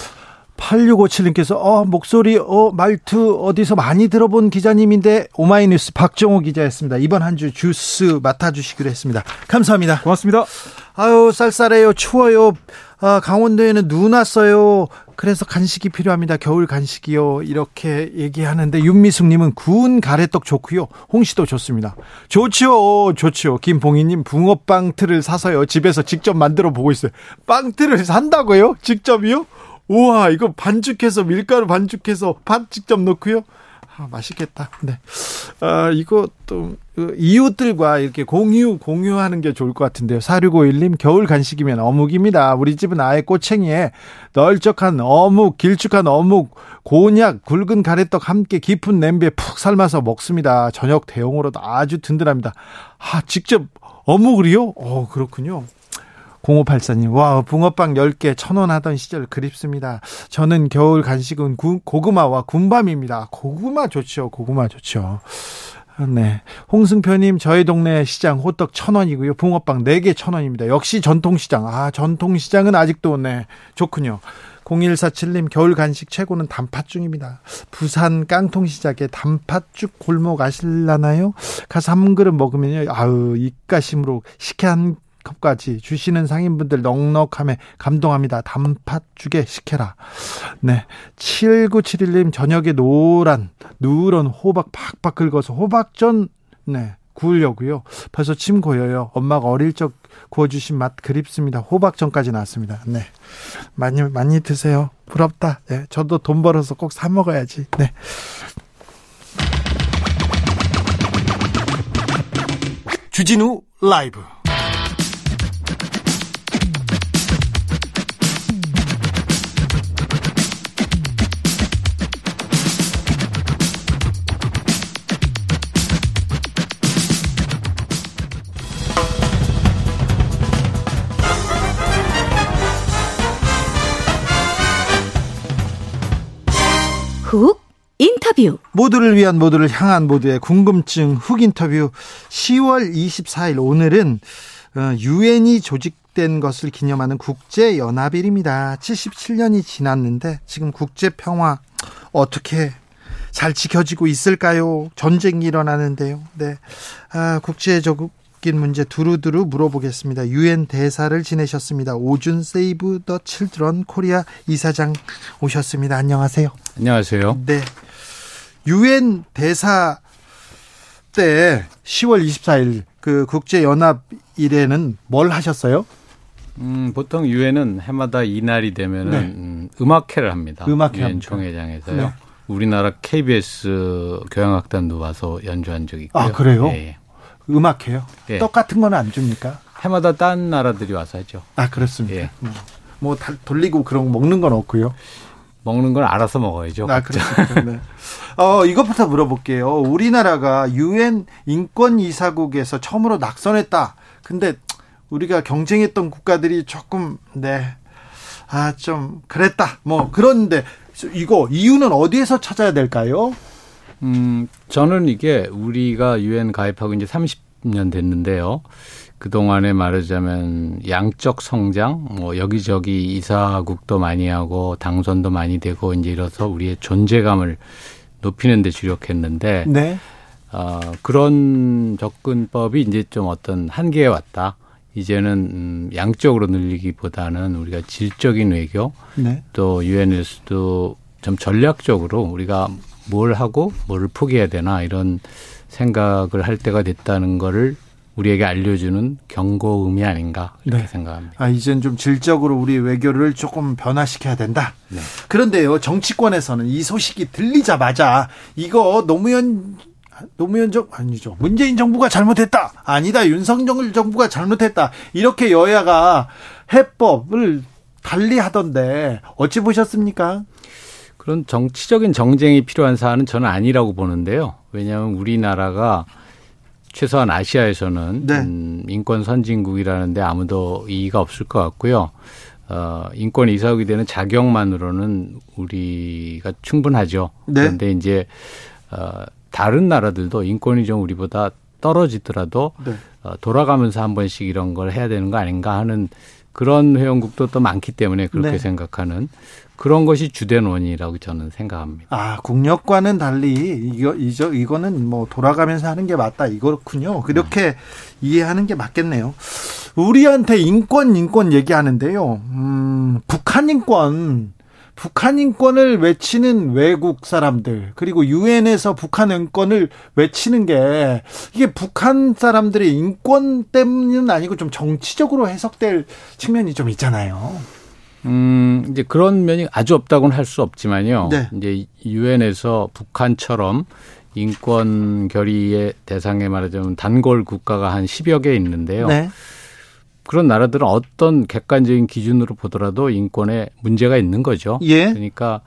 8657님께서 0.58 1.58
어 1.60 1.84
목소리 1.84 2.38
어 2.38 2.72
말투 2.74 3.43
어디서 3.43 3.75
많이 3.75 4.08
들어본 4.08 4.50
기자님인데 4.50 5.27
오마이뉴스 5.36 5.93
박정호 5.93 6.39
기자였습니다. 6.41 6.98
이번 6.98 7.22
한 7.22 7.34
주 7.36 7.51
뉴스 7.51 8.19
맡아 8.22 8.51
주시기로 8.51 8.88
했습니다. 8.89 9.24
감사합니다. 9.48 10.01
고맙습니다. 10.01 10.46
아유 10.96 11.32
쌀쌀해요. 11.34 11.93
추워요. 11.93 12.53
아, 13.00 13.19
강원도에는 13.21 13.88
눈 13.88 14.13
왔어요. 14.13 14.88
그래서 15.15 15.45
간식이 15.45 15.89
필요합니다. 15.89 16.38
겨울 16.38 16.65
간식이요. 16.67 17.43
이렇게 17.43 18.12
얘기하는데 18.15 18.79
윤미숙님은 18.79 19.53
구운 19.53 20.01
가래떡 20.01 20.45
좋고요. 20.45 20.88
홍시도 21.12 21.45
좋습니다. 21.45 21.95
좋지요. 22.29 23.13
좋지요. 23.15 23.57
김봉희님 23.57 24.23
붕어빵 24.23 24.93
틀을 24.95 25.21
사서요. 25.21 25.65
집에서 25.65 26.01
직접 26.01 26.35
만들어 26.35 26.71
보고 26.71 26.91
있어요. 26.91 27.12
빵 27.45 27.73
틀을 27.73 28.03
산다고요? 28.05 28.75
직접이요? 28.81 29.45
우와, 29.88 30.29
이거 30.29 30.53
반죽해서 30.53 31.25
밀가루 31.25 31.67
반죽해서 31.67 32.35
팥 32.45 32.71
직접 32.71 33.01
넣고요. 33.01 33.43
아, 33.95 34.07
맛있겠다. 34.09 34.69
네. 34.81 34.97
아, 35.59 35.91
이거 35.93 36.27
또그 36.47 37.15
이웃들과 37.17 38.00
이렇게 38.00 38.23
공유 38.23 38.77
공유하는 38.77 39.41
게 39.41 39.53
좋을 39.53 39.73
것 39.73 39.83
같은데요. 39.83 40.19
4651님 40.19 40.97
겨울 40.97 41.27
간식이면 41.27 41.79
어묵입니다. 41.79 42.55
우리 42.55 42.75
집은 42.75 43.00
아예 43.00 43.21
꼬챙이에 43.21 43.91
널쩍한 44.33 45.00
어묵, 45.00 45.57
길쭉한 45.57 46.07
어묵, 46.07 46.55
곤약, 46.83 47.43
굵은 47.43 47.83
가래떡 47.83 48.29
함께 48.29 48.59
깊은 48.59 49.00
냄비에 49.00 49.29
푹 49.29 49.59
삶아서 49.59 50.01
먹습니다. 50.01 50.71
저녁 50.71 51.05
대용으로도 51.05 51.59
아주 51.62 52.00
든든합니다. 52.00 52.53
아, 52.97 53.21
직접 53.27 53.63
어묵을요? 54.05 54.73
어, 54.75 55.07
그렇군요. 55.09 55.65
0584님, 56.43 57.13
와, 57.13 57.41
붕어빵 57.41 57.93
10개 57.93 58.35
천원 58.35 58.69
하던 58.69 58.97
시절 58.97 59.25
그립습니다. 59.25 60.01
저는 60.29 60.67
겨울 60.67 61.01
간식은 61.01 61.55
구, 61.55 61.79
고구마와 61.83 62.43
군밤입니다. 62.43 63.29
고구마 63.31 63.88
좋죠. 63.88 64.29
고구마 64.29 64.67
좋죠. 64.67 65.21
네. 66.07 66.41
홍승표님, 66.71 67.38
저희 67.38 67.63
동네 67.63 68.03
시장 68.03 68.39
호떡 68.39 68.73
천 68.73 68.95
원이고요. 68.95 69.35
붕어빵 69.35 69.85
4개 69.85 70.15
천 70.17 70.33
원입니다. 70.33 70.67
역시 70.67 71.00
전통시장. 71.00 71.65
아, 71.65 71.91
전통시장은 71.91 72.75
아직도, 72.75 73.17
네. 73.17 73.45
좋군요. 73.75 74.19
0147님, 74.65 75.50
겨울 75.50 75.75
간식 75.75 76.09
최고는 76.09 76.47
단팥죽입니다. 76.47 77.41
부산 77.71 78.27
깡통시장에 78.27 79.07
단팥죽 79.12 80.00
골목 80.00 80.41
아실라나요? 80.41 81.33
가서 81.69 81.91
한 81.91 82.15
그릇 82.15 82.33
먹으면요. 82.33 82.91
아우, 82.91 83.38
입가심으로 83.38 84.23
식한 84.38 84.95
컵까지 85.23 85.79
주시는 85.81 86.27
상인분들 86.27 86.81
넉넉함에 86.81 87.57
감동합니다. 87.77 88.41
단팥죽에 88.41 89.45
식혜라. 89.45 89.95
네. 90.59 90.85
7971님 91.17 92.31
저녁에 92.33 92.73
노란 92.73 93.49
누런 93.79 94.27
호박 94.27 94.71
팍팍 94.71 95.15
긁어서 95.15 95.53
호박전 95.53 96.29
네. 96.65 96.95
구우려고요. 97.13 97.83
벌써 98.11 98.33
침 98.33 98.59
고여요. 98.59 99.11
엄마가 99.13 99.47
어릴 99.47 99.73
적 99.73 99.93
구워주신 100.29 100.77
맛 100.77 100.95
그립습니다. 100.95 101.59
호박전까지 101.59 102.31
나왔습니다. 102.31 102.81
네. 102.87 103.01
많이, 103.75 104.01
많이 104.01 104.39
드세요. 104.39 104.89
부럽다. 105.05 105.59
네. 105.67 105.85
저도 105.89 106.17
돈 106.17 106.41
벌어서 106.41 106.73
꼭 106.73 106.91
사 106.91 107.09
먹어야지. 107.09 107.65
네. 107.77 107.91
주진우 113.11 113.61
라이브 113.81 114.21
훅 137.37 137.61
인터뷰 137.97 138.57
모두를 138.71 139.15
위한 139.15 139.39
모두를 139.39 139.69
향한 139.69 140.07
모두의 140.07 140.39
궁금증 140.39 141.15
훅 141.15 141.41
인터뷰 141.41 141.89
10월 142.29 142.93
24일 142.93 143.57
오늘은 143.59 144.19
어, 144.75 144.95
유엔이 144.97 145.61
조직된 145.61 146.39
것을 146.39 146.69
기념하는 146.69 147.17
국제 147.17 147.77
연합일입니다. 147.77 148.77
77년이 148.79 149.65
지났는데 149.65 150.39
지금 150.45 150.71
국제 150.71 151.09
평화 151.09 151.59
어떻게 152.11 152.71
잘 153.31 153.53
지켜지고 153.53 154.07
있을까요? 154.07 154.89
전쟁이 154.95 155.45
일어나는데요. 155.45 156.21
네. 156.35 156.57
아, 157.11 157.39
국제적 157.41 158.09
인 158.45 158.59
문제 158.59 158.83
두루두루 158.83 159.45
물어보겠습니다. 159.45 160.27
유엔 160.27 160.65
대사를 160.65 161.23
지내셨습니다. 161.23 161.95
오준 161.95 162.43
세이브 162.43 163.01
더 163.05 163.17
칠드런 163.23 163.85
코리아 163.85 164.25
이사장 164.47 164.93
오셨습니다. 165.39 165.95
안녕하세요. 165.95 166.50
안녕하세요. 166.77 167.41
네. 167.45 167.62
유엔 168.67 169.23
대사 169.33 170.00
때 171.13 171.63
10월 171.83 172.25
24일 172.25 172.83
그 173.00 173.25
국제 173.25 173.63
연합 173.63 174.03
일에는 174.35 174.97
뭘 175.07 175.29
하셨어요? 175.29 175.85
음, 176.59 176.91
보통 176.93 177.25
유엔은 177.25 177.81
해마다 177.81 178.23
이날이 178.23 178.73
되면은 178.73 179.12
네. 179.12 179.17
음, 179.19 179.69
음악회를 179.79 180.31
합니다. 180.31 180.65
음악회 180.67 181.00
유엔 181.00 181.19
총회장에서요. 181.19 181.95
네. 181.95 182.13
우리나라 182.47 182.91
KBS 183.01 184.19
교향악단도 184.31 185.00
와서 185.00 185.39
연주한 185.45 185.88
적이 185.88 186.05
있고요. 186.05 186.23
아 186.23 186.31
그래요? 186.31 186.67
예, 186.67 186.88
예. 186.88 186.97
음악회요? 187.50 188.05
예. 188.29 188.38
똑같은 188.39 188.81
거는 188.81 188.97
안 188.97 189.12
줍니까? 189.12 189.59
해마다 189.81 190.13
딴 190.13 190.50
나라들이 190.50 190.93
와서 190.93 191.17
하죠. 191.17 191.43
아 191.55 191.69
그렇습니까? 191.69 192.17
예. 192.17 192.29
뭐, 192.39 192.51
뭐 193.00 193.17
돌리고 193.45 193.83
그런 193.83 194.05
거 194.05 194.19
먹는 194.19 194.41
건 194.41 194.53
없고요. 194.53 194.93
먹는 195.63 195.93
건 195.93 196.03
알아서 196.03 196.39
먹어야죠. 196.39 196.88
아, 196.89 197.01
그렇죠. 197.01 197.25
네. 197.65 197.79
어, 198.35 198.65
이것부터 198.65 199.07
물어볼게요. 199.07 199.79
우리나라가 199.79 200.69
유엔 200.73 201.25
인권 201.45 202.00
이사국에서 202.00 202.81
처음으로 202.81 203.17
낙선했다. 203.17 203.95
근데 204.23 204.53
우리가 205.09 205.41
경쟁했던 205.41 206.09
국가들이 206.09 206.65
조금 206.65 207.17
네. 207.33 207.75
아, 208.50 208.75
좀 208.75 209.21
그랬다. 209.27 209.79
뭐 209.83 210.09
그런데 210.12 210.63
이거 211.13 211.47
이유는 211.50 211.91
어디에서 211.91 212.41
찾아야 212.41 212.73
될까요? 212.73 213.33
음, 214.03 214.48
저는 214.67 215.07
이게 215.07 215.48
우리가 215.51 216.22
유엔 216.22 216.51
가입하고 216.51 216.93
이제 216.93 217.05
30년 217.05 217.91
됐는데요. 217.91 218.62
그동안에 219.17 219.72
말하자면 219.72 220.81
양적 220.88 221.41
성장, 221.41 222.05
뭐 222.12 222.38
여기저기 222.38 223.15
이사국도 223.15 223.98
많이 223.98 224.27
하고 224.27 224.75
당선도 224.75 225.29
많이 225.29 225.60
되고 225.60 225.93
이제 225.93 226.12
이래서 226.12 226.48
우리의 226.48 226.77
존재감을 226.81 227.57
높이는 228.22 228.62
데 228.62 228.69
주력했는데 228.69 229.65
네. 229.67 229.98
어, 230.51 230.79
그런 231.01 231.98
접근법이 231.98 232.81
이제 232.81 233.03
좀 233.10 233.27
어떤 233.27 233.69
한계에 233.69 234.07
왔다. 234.07 234.57
이제는 234.95 235.31
음, 235.31 235.89
양적으로 235.95 236.48
늘리기보다는 236.48 237.55
우리가 237.55 237.81
질적인 237.88 238.51
외교 238.51 238.91
네. 239.15 239.41
또 239.53 239.83
유엔에서도 239.83 240.98
좀 241.22 241.38
전략적으로 241.38 242.22
우리가 242.22 242.67
뭘 243.10 243.33
하고 243.33 243.72
뭘 243.88 244.07
포기해야 244.13 244.48
되나 244.48 244.81
이런 244.81 245.19
생각을 245.69 246.41
할 246.43 246.57
때가 246.57 246.83
됐다는 246.83 247.38
거를 247.38 247.75
우리에게 248.15 248.45
알려주는 248.45 249.17
경고음이 249.27 250.05
아닌가 250.05 250.53
이렇게 250.65 250.83
네. 250.83 250.88
생각합니다. 250.88 251.33
아 251.38 251.50
이젠 251.50 251.81
좀 251.81 251.98
질적으로 251.98 252.55
우리 252.55 252.77
외교를 252.77 253.33
조금 253.33 253.75
변화시켜야 253.75 254.36
된다. 254.36 254.74
네. 254.89 255.00
그런데요 255.27 255.79
정치권에서는 255.79 256.67
이 256.67 256.83
소식이 256.83 257.31
들리자마자 257.31 258.29
이거 258.55 259.03
노무현 259.07 259.77
노무현 260.38 260.72
정 260.72 260.88
아니죠 260.91 261.36
문재인 261.39 261.75
정부가 261.75 262.07
잘못했다 262.07 262.72
아니다 262.86 263.27
윤석열 263.27 263.91
정부가 263.93 264.29
잘못했다 264.29 264.91
이렇게 265.13 265.51
여야가 265.51 266.27
해법을 266.72 267.63
달리 268.03 268.38
하던데 268.38 269.22
어찌 269.38 269.60
보셨습니까? 269.62 270.43
그런 271.23 271.45
정치적인 271.45 272.11
정쟁이 272.11 272.63
필요한 272.65 272.97
사안은 272.97 273.25
저는 273.25 273.47
아니라고 273.47 273.93
보는데요. 273.93 274.55
왜냐하면 274.73 275.13
우리나라가 275.13 276.05
최소한 276.91 277.31
아시아에서는 277.31 278.25
네. 278.25 278.39
음, 278.39 278.83
인권 278.89 279.23
선진국이라는데 279.23 280.19
아무도 280.19 280.86
이의가 280.89 281.21
없을 281.21 281.45
것 281.45 281.59
같고요. 281.59 282.12
어, 282.67 283.05
인권 283.13 283.47
이사국이 283.47 283.86
되는 283.86 284.05
자격만으로는 284.05 285.39
우리가 285.55 286.51
충분하죠. 286.62 287.29
네. 287.45 287.62
그런데 287.62 287.91
이제 287.91 288.25
어, 288.91 289.23
다른 289.49 289.88
나라들도 289.88 290.43
인권이 290.43 290.83
좀 290.86 291.01
우리보다 291.03 291.51
떨어지더라도 291.79 292.73
네. 292.83 292.95
어, 293.23 293.38
돌아가면서 293.39 294.03
한 294.03 294.13
번씩 294.13 294.45
이런 294.45 294.73
걸 294.73 294.91
해야 294.91 295.07
되는 295.07 295.31
거 295.31 295.38
아닌가 295.38 295.77
하는 295.77 296.09
그런 296.53 296.95
회원국도 296.97 297.47
또 297.47 297.59
많기 297.59 297.91
때문에 297.91 298.27
그렇게 298.27 298.51
네. 298.51 298.57
생각하는 298.57 299.27
그런 299.75 300.05
것이 300.05 300.29
주된 300.29 300.65
원인이라고 300.65 301.17
저는 301.17 301.49
생각합니다. 301.49 302.05
아, 302.09 302.37
국력과는 302.41 303.17
달리 303.17 303.53
이거 303.53 304.13
이저 304.13 304.53
이거는 304.53 305.05
뭐 305.05 305.27
돌아가면서 305.29 305.87
하는 305.87 306.07
게 306.07 306.15
맞다 306.15 306.47
이거군요. 306.47 307.21
그렇게 307.21 307.69
음. 307.69 307.73
이해하는 308.21 308.67
게 308.67 308.75
맞겠네요. 308.75 309.33
우리한테 309.95 310.57
인권 310.57 311.15
인권 311.15 311.51
얘기하는데요. 311.51 312.41
음, 312.51 313.21
북한 313.27 313.69
인권 313.69 314.53
북한 314.95 315.39
인권을 315.39 315.97
외치는 315.99 316.73
외국 316.73 317.25
사람들 317.25 317.93
그리고 317.95 318.25
유엔에서 318.25 318.95
북한 318.95 319.32
인권을 319.32 319.89
외치는 320.15 320.65
게 320.65 321.23
이게 321.53 321.71
북한 321.73 322.34
사람들의 322.38 322.91
인권 322.93 323.63
때문은 323.65 324.29
아니고 324.29 324.56
좀 324.56 324.69
정치적으로 324.69 325.49
해석될 325.49 326.06
측면이 326.38 326.73
좀 326.73 326.89
있잖아요. 326.89 327.56
음, 328.25 328.86
이제 328.91 329.03
그런 329.03 329.45
면이 329.45 329.67
아주 329.71 329.95
없다고는 329.95 330.36
할 330.36 330.45
수 330.45 330.62
없지만요. 330.62 331.29
네. 331.32 331.49
이제 331.58 331.86
유엔에서 332.06 332.89
북한처럼 332.93 333.86
인권 334.36 335.27
결의의 335.27 335.93
대상에 336.06 336.47
말하자면 336.49 336.95
단골 336.95 337.43
국가가 337.43 337.93
한 337.93 338.06
10여 338.06 338.41
개 338.43 338.56
있는데요. 338.56 339.08
네. 339.08 339.29
그런 340.25 340.47
나라들은 340.47 340.88
어떤 340.88 341.45
객관적인 341.47 342.07
기준으로 342.07 342.55
보더라도 342.55 343.09
인권에 343.09 343.69
문제가 343.81 344.17
있는 344.17 344.41
거죠. 344.43 344.79
예. 344.83 345.05
그러니까 345.12 345.62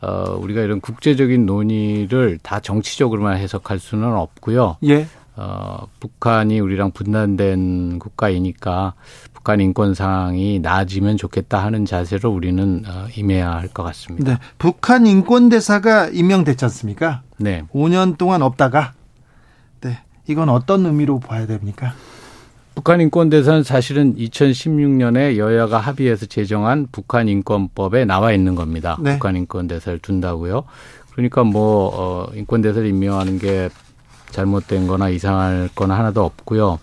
어 0.00 0.36
우리가 0.38 0.60
이런 0.62 0.80
국제적인 0.80 1.46
논의를 1.46 2.38
다 2.42 2.58
정치적으로만 2.60 3.36
해석할 3.36 3.78
수는 3.78 4.12
없고요. 4.12 4.76
예. 4.84 5.06
어 5.36 5.86
북한이 6.00 6.58
우리랑 6.60 6.90
분단된 6.90 7.98
국가이니까 8.00 8.94
북한 9.32 9.60
인권 9.60 9.94
상황이 9.94 10.58
나아지면 10.60 11.16
좋겠다 11.16 11.62
하는 11.64 11.84
자세로 11.84 12.30
우리는 12.30 12.84
어, 12.86 13.06
임해야 13.16 13.50
할 13.52 13.68
것 13.68 13.82
같습니다. 13.84 14.32
네. 14.34 14.38
북한 14.58 15.06
인권 15.06 15.48
대사가 15.48 16.08
임명됐지 16.08 16.64
않습니까? 16.66 17.22
네. 17.38 17.62
5년 17.72 18.18
동안 18.18 18.42
없다가 18.42 18.92
네. 19.80 19.98
이건 20.28 20.48
어떤 20.48 20.84
의미로 20.86 21.18
봐야 21.18 21.46
됩니까? 21.46 21.94
북한 22.74 23.00
인권 23.00 23.28
대사는 23.28 23.62
사실은 23.62 24.16
2016년에 24.16 25.36
여야가 25.36 25.78
합의해서 25.78 26.26
제정한 26.26 26.86
북한 26.90 27.28
인권법에 27.28 28.04
나와 28.04 28.32
있는 28.32 28.54
겁니다. 28.54 28.96
네. 29.00 29.12
북한 29.14 29.36
인권 29.36 29.68
대사를 29.68 29.98
둔다고요. 29.98 30.64
그러니까 31.12 31.44
뭐 31.44 31.90
어, 31.92 32.32
인권 32.34 32.62
대사를 32.62 32.86
임명하는 32.86 33.38
게 33.38 33.68
잘못된 34.30 34.86
거나 34.86 35.10
이상할 35.10 35.68
거나 35.74 35.98
하나도 35.98 36.24
없고요. 36.24 36.78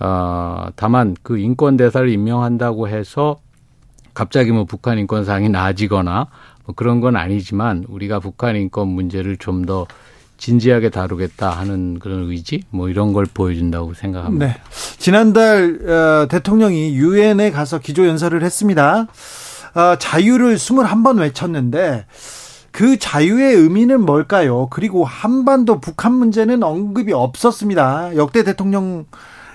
어, 0.00 0.68
다만 0.76 1.16
그 1.22 1.38
인권 1.38 1.76
대사를 1.76 2.08
임명한다고 2.08 2.88
해서 2.88 3.38
갑자기 4.14 4.52
뭐 4.52 4.64
북한 4.64 4.98
인권 4.98 5.24
상이 5.24 5.48
나아지거나 5.48 6.28
뭐 6.64 6.74
그런 6.74 7.00
건 7.00 7.16
아니지만 7.16 7.84
우리가 7.88 8.20
북한 8.20 8.56
인권 8.56 8.88
문제를 8.88 9.36
좀더 9.36 9.86
진지하게 10.38 10.90
다루겠다 10.90 11.50
하는 11.50 11.98
그런 11.98 12.30
의지 12.30 12.62
뭐 12.70 12.88
이런 12.88 13.12
걸 13.12 13.26
보여준다고 13.26 13.92
생각합니다. 13.92 14.46
네. 14.46 14.56
지난달 14.98 15.80
어, 15.86 16.28
대통령이 16.28 16.94
유엔에 16.94 17.50
가서 17.50 17.78
기조 17.78 18.06
연설을 18.06 18.42
했습니다. 18.42 19.06
어, 19.74 19.96
자유를 19.98 20.56
21번 20.56 21.20
외쳤는데 21.20 22.06
그 22.70 22.98
자유의 22.98 23.54
의미는 23.54 24.00
뭘까요? 24.00 24.68
그리고 24.70 25.04
한반도 25.04 25.80
북한 25.80 26.12
문제는 26.12 26.62
언급이 26.62 27.12
없었습니다. 27.12 28.16
역대 28.16 28.44
대통령 28.44 29.06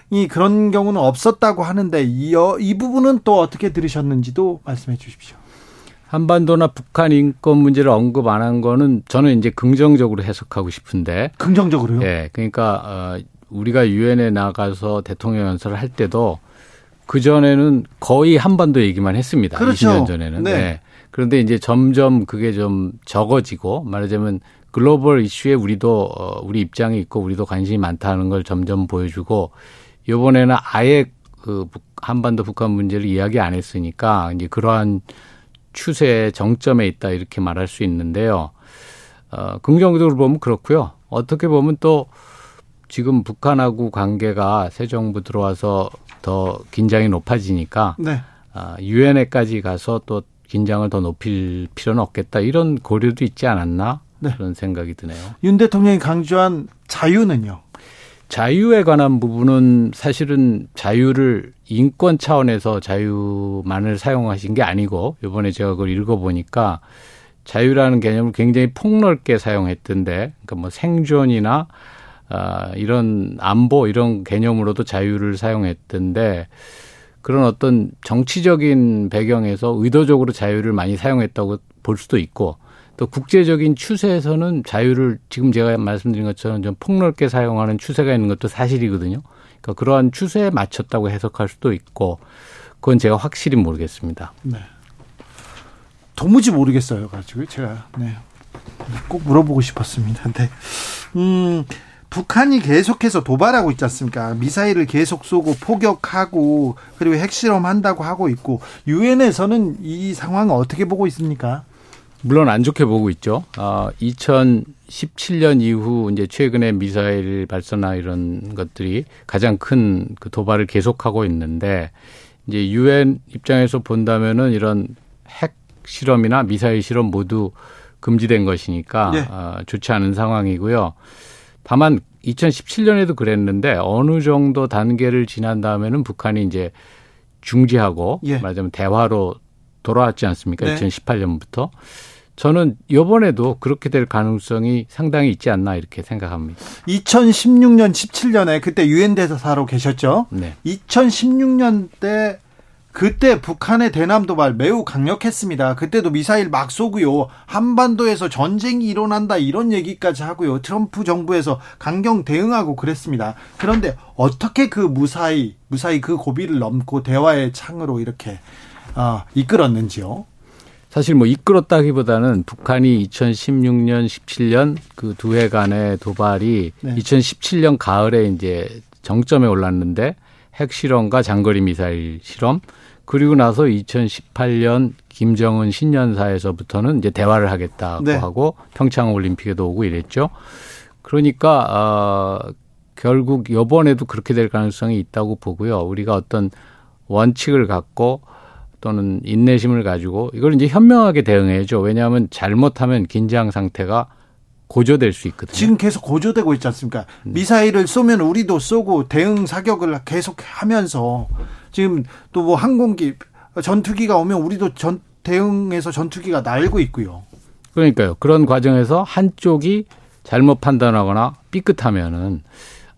이 0.10 0.28
그런 0.28 0.72
경우는 0.72 1.00
없었다고 1.00 1.64
하는데 1.64 2.04
이, 2.04 2.36
이 2.60 2.78
부분은 2.78 3.22
또 3.24 3.40
어떻게 3.40 3.72
들으셨는지도 3.72 4.62
말씀해 4.64 4.98
주십시오. 4.98 5.38
한반도나 6.14 6.68
북한 6.68 7.12
인권 7.12 7.58
문제를 7.58 7.90
언급 7.90 8.28
안 8.28 8.44
한 8.44 8.62
거는 8.62 9.02
저는 9.08 9.36
이제 9.40 9.50
긍정적으로 9.50 10.22
해석하고 10.24 10.70
싶은데. 10.70 11.32
긍정적으로요? 11.40 12.04
예. 12.04 12.30
그러니까 12.34 12.82
어 12.86 13.20
우리가 13.50 13.90
유엔에 13.90 14.30
나가서 14.30 15.02
대통령 15.02 15.48
연설을 15.48 15.80
할 15.80 15.90
때도 15.90 16.38
그 17.08 17.20
전에는 17.20 17.86
거의 18.00 18.38
한반도 18.38 18.82
얘기만 18.84 19.16
했습니다. 19.16 19.58
그렇죠. 19.58 19.90
20년 19.90 20.06
전에는. 20.06 20.44
네. 20.44 20.54
네. 20.54 20.82
그런데 21.10 21.40
이제 21.40 21.58
점점 21.58 22.28
그게 22.28 22.54
좀 22.54 22.92
적어지고 23.06 23.84
말하자면 23.84 24.40
글로벌 24.70 25.24
이슈에 25.24 25.56
우리도 25.56 26.12
어 26.16 26.42
우리 26.44 26.62
입장이 26.62 27.00
있고 27.00 27.22
우리도 27.22 27.48
관심이 27.48 27.80
많다는 27.80 28.30
걸 28.30 28.44
점점 28.44 28.86
보여주고 28.86 29.50
요번에는 30.08 30.56
아예 30.74 31.06
그 31.42 31.66
한반도 32.02 32.44
북한 32.44 32.70
문제를 32.70 33.06
이야기 33.06 33.40
안 33.40 33.56
했으니까 33.56 34.32
이제 34.34 34.46
그러한 34.48 35.02
추세의 35.74 36.32
정점에 36.32 36.88
있다 36.88 37.10
이렇게 37.10 37.42
말할 37.42 37.68
수 37.68 37.84
있는데요. 37.84 38.52
어, 39.32 39.58
긍정적으로 39.60 40.16
보면 40.16 40.40
그렇고요. 40.40 40.92
어떻게 41.10 41.48
보면 41.48 41.78
또 41.80 42.08
지금 42.88 43.24
북한하고 43.24 43.90
관계가 43.90 44.70
새 44.72 44.86
정부 44.88 45.22
들어와서 45.22 45.90
더 46.22 46.60
긴장이 46.72 47.10
높아지니까 47.10 47.96
네. 48.00 48.22
아, 48.54 48.78
유엔에까지 48.80 49.62
가서 49.62 50.02
또 50.06 50.22
긴장을 50.48 50.88
더 50.90 51.00
높일 51.00 51.68
필요는 51.74 52.02
없겠다 52.02 52.40
이런 52.40 52.78
고려도 52.78 53.26
있지 53.26 53.48
않았나 53.48 54.02
네. 54.20 54.34
그런 54.38 54.54
생각이 54.54 54.94
드네요. 54.94 55.18
윤 55.44 55.58
대통령이 55.58 55.98
강조한 56.00 56.68
자유는요. 56.88 57.62
자유에 58.30 58.84
관한 58.84 59.20
부분은 59.20 59.92
사실은 59.94 60.68
자유를 60.74 61.54
인권 61.70 62.18
차원에서 62.18 62.80
자유만을 62.80 63.98
사용하신 63.98 64.54
게 64.54 64.64
아니고 64.64 65.18
이번에 65.24 65.52
제가 65.52 65.72
그걸 65.72 65.90
읽어보니까 65.90 66.80
자유라는 67.46 68.00
개념을 68.00 68.32
굉장히 68.32 68.72
폭넓게 68.74 69.38
사용했던데 69.38 70.34
그러니까 70.46 70.56
뭐 70.56 70.70
생존이나 70.70 71.68
아, 72.30 72.72
이런 72.76 73.38
안보 73.40 73.88
이런 73.88 74.24
개념으로도 74.24 74.86
자유를 74.86 75.38
사용했던데 75.38 76.48
그런 77.22 77.46
어떤 77.46 77.92
정치적인 78.04 79.10
배경에서 79.10 79.76
의도적으로 79.78 80.32
자유를 80.32 80.74
많이 80.74 80.98
사용했다고 80.98 81.58
볼 81.84 81.98
수도 81.98 82.18
있고 82.18 82.58
또 82.96 83.08
국제적인 83.08 83.76
추세에서는 83.76 84.64
자유를 84.66 85.20
지금 85.30 85.52
제가 85.52 85.78
말씀드린 85.78 86.26
것처럼 86.26 86.62
좀 86.62 86.76
폭넓게 86.80 87.28
사용하는 87.28 87.78
추세가 87.78 88.14
있는 88.14 88.28
것도 88.28 88.48
사실이거든요. 88.48 89.22
그러니까 89.62 89.74
그러한 89.74 90.12
추세에 90.12 90.50
맞췄다고 90.50 91.10
해석할 91.10 91.48
수도 91.48 91.74
있고 91.74 92.20
그건 92.80 93.00
제가 93.00 93.16
확실히 93.16 93.58
모르겠습니다. 93.58 94.34
네. 94.44 94.60
도무지 96.16 96.52
모르겠어요. 96.52 97.08
가지고 97.08 97.46
제가 97.46 97.88
네. 97.98 98.16
꼭 99.08 99.24
물어보고 99.24 99.62
싶었습니다. 99.62 100.32
네. 100.34 100.50
음, 101.16 101.64
북한이 102.10 102.60
계속해서 102.60 103.24
도발하고 103.24 103.72
있지 103.72 103.84
않습니까? 103.86 104.36
미사일을 104.36 104.86
계속 104.86 105.26
쏘고 105.26 105.56
포격하고 105.60 106.76
그리고 107.00 107.16
핵실험 107.16 107.66
한다고 107.66 108.04
하고 108.04 108.30
있고 108.30 108.62
유엔에서는 108.86 109.78
이 109.82 110.14
상황을 110.14 110.54
어떻게 110.54 110.86
보고 110.86 111.08
있습니까? 111.08 111.64
물론 112.24 112.50
안 112.50 112.64
좋게 112.64 112.86
보고 112.86 113.10
있죠. 113.12 113.44
아, 113.58 113.92
2017년 114.02 115.62
이후 115.62 116.10
이제 116.12 116.26
최근에 116.26 116.72
미사일 116.72 117.46
발사나 117.46 117.96
이런 117.96 118.56
것들이 118.56 119.06
가장 119.28 119.58
큰 119.58 120.16
그 120.20 120.30
도발을 120.30 120.66
계속하고 120.68 121.26
있는데 121.26 121.92
이제 122.48 122.70
유엔 122.70 123.20
입장에서 123.28 123.80
본다면은 123.80 124.54
이런 124.54 124.88
핵 125.28 125.54
실험이나 125.86 126.44
미사일 126.44 126.82
실험 126.82 127.08
모두 127.08 127.52
금지된 128.00 128.46
것이니까 128.46 129.12
네. 129.12 129.26
아, 129.30 129.62
좋지 129.66 129.92
않은 129.92 130.14
상황이고요. 130.14 130.94
다만 131.64 132.00
2017년에도 132.26 133.16
그랬는데 133.16 133.76
어느 133.80 134.22
정도 134.22 134.68
단계를 134.68 135.26
지난 135.26 135.60
다음에는 135.60 136.04
북한이 136.04 136.44
이제 136.44 136.72
중지하고 137.42 138.22
예. 138.24 138.38
말하자면 138.38 138.72
대화로 138.72 139.36
돌아왔지 139.84 140.26
않습니까? 140.26 140.66
네. 140.66 140.76
2018년부터. 140.76 141.70
저는 142.36 142.78
이번에도 142.88 143.58
그렇게 143.60 143.90
될 143.90 144.06
가능성이 144.06 144.86
상당히 144.90 145.30
있지 145.30 145.50
않나 145.50 145.76
이렇게 145.76 146.02
생각합니다. 146.02 146.60
2016년, 146.88 147.92
17년에 147.92 148.62
그때 148.62 148.88
유엔 148.88 149.16
대사로 149.16 149.66
계셨죠? 149.66 150.28
네. 150.32 150.56
2016년 150.66 151.90
때 152.00 152.40
그때 152.94 153.42
북한의 153.42 153.92
대남 153.92 154.28
도발 154.28 154.54
매우 154.54 154.86
강력했습니다. 154.86 155.76
그때도 155.76 156.12
미사일 156.12 156.50
막 156.50 156.70
쏘고요. 156.70 157.28
한반도에서 157.48 158.30
전쟁이 158.30 158.86
일어난다 158.86 159.38
이런 159.38 159.74
얘기까지 159.74 160.22
하고요. 160.22 160.62
트럼프 160.62 161.04
정부에서 161.04 161.60
강경 161.80 162.24
대응하고 162.24 162.76
그랬습니다. 162.76 163.34
그런데 163.58 163.98
어떻게 164.16 164.70
그 164.70 164.80
무사히 164.80 165.56
무사히 165.70 166.02
그 166.02 166.18
고비를 166.18 166.60
넘고 166.60 167.02
대화의 167.02 167.52
창으로 167.52 168.00
이렇게 168.00 168.40
어, 168.96 169.24
이끌었는지요? 169.34 170.26
사실 170.94 171.16
뭐 171.16 171.26
이끌었다기보다는 171.26 172.44
북한이 172.44 173.04
2016년, 173.08 174.06
17년 174.06 174.78
그 174.96 175.16
두 175.18 175.36
해간의 175.36 175.98
도발이 175.98 176.72
네. 176.82 176.96
2017년 176.96 177.78
가을에 177.80 178.28
이제 178.28 178.70
정점에 179.02 179.48
올랐는데 179.48 180.16
핵 180.54 180.72
실험과 180.72 181.24
장거리 181.24 181.62
미사일 181.62 182.20
실험 182.22 182.60
그리고 183.06 183.34
나서 183.34 183.64
2018년 183.64 184.94
김정은 185.10 185.72
신년사에서부터는 185.72 187.00
이제 187.00 187.10
대화를 187.10 187.50
하겠다고 187.50 188.04
네. 188.04 188.16
하고 188.16 188.56
평창 188.76 189.16
올림픽에도 189.16 189.68
오고 189.70 189.86
이랬죠. 189.86 190.30
그러니까 191.02 191.66
어 191.72 192.54
결국 192.96 193.50
요번에도 193.50 194.06
그렇게 194.06 194.36
될 194.36 194.48
가능성이 194.48 195.00
있다고 195.00 195.38
보고요. 195.38 195.80
우리가 195.80 196.14
어떤 196.14 196.52
원칙을 197.08 197.66
갖고 197.66 198.22
또는 198.84 199.22
인내심을 199.24 199.82
가지고 199.84 200.30
이걸 200.34 200.54
이제 200.56 200.68
현명하게 200.68 201.22
대응해야죠. 201.22 201.80
왜냐하면 201.80 202.28
잘못하면 202.30 203.06
긴장 203.06 203.50
상태가 203.50 204.08
고조될 204.68 205.14
수 205.14 205.30
있거든요. 205.30 205.56
지금 205.56 205.78
계속 205.78 206.02
고조되고 206.02 206.54
있지 206.56 206.68
않습니까? 206.68 207.06
네. 207.24 207.32
미사일을 207.32 207.88
쏘면 207.88 208.20
우리도 208.20 208.60
쏘고 208.60 209.08
대응 209.08 209.46
사격을 209.46 210.02
계속 210.04 210.36
하면서 210.44 211.30
지금 211.72 212.04
또 212.34 212.44
뭐 212.44 212.58
항공기 212.58 213.14
전투기가 213.62 214.18
오면 214.18 214.42
우리도 214.42 214.74
전 214.74 215.00
대응해서 215.24 215.90
전투기가 215.92 216.42
날고 216.42 216.82
있고요. 216.82 217.24
그러니까요. 217.74 218.16
그런 218.20 218.46
과정에서 218.46 219.04
한쪽이 219.04 219.86
잘못 220.24 220.60
판단하거나 220.60 221.36
삐끗하면은 221.52 222.44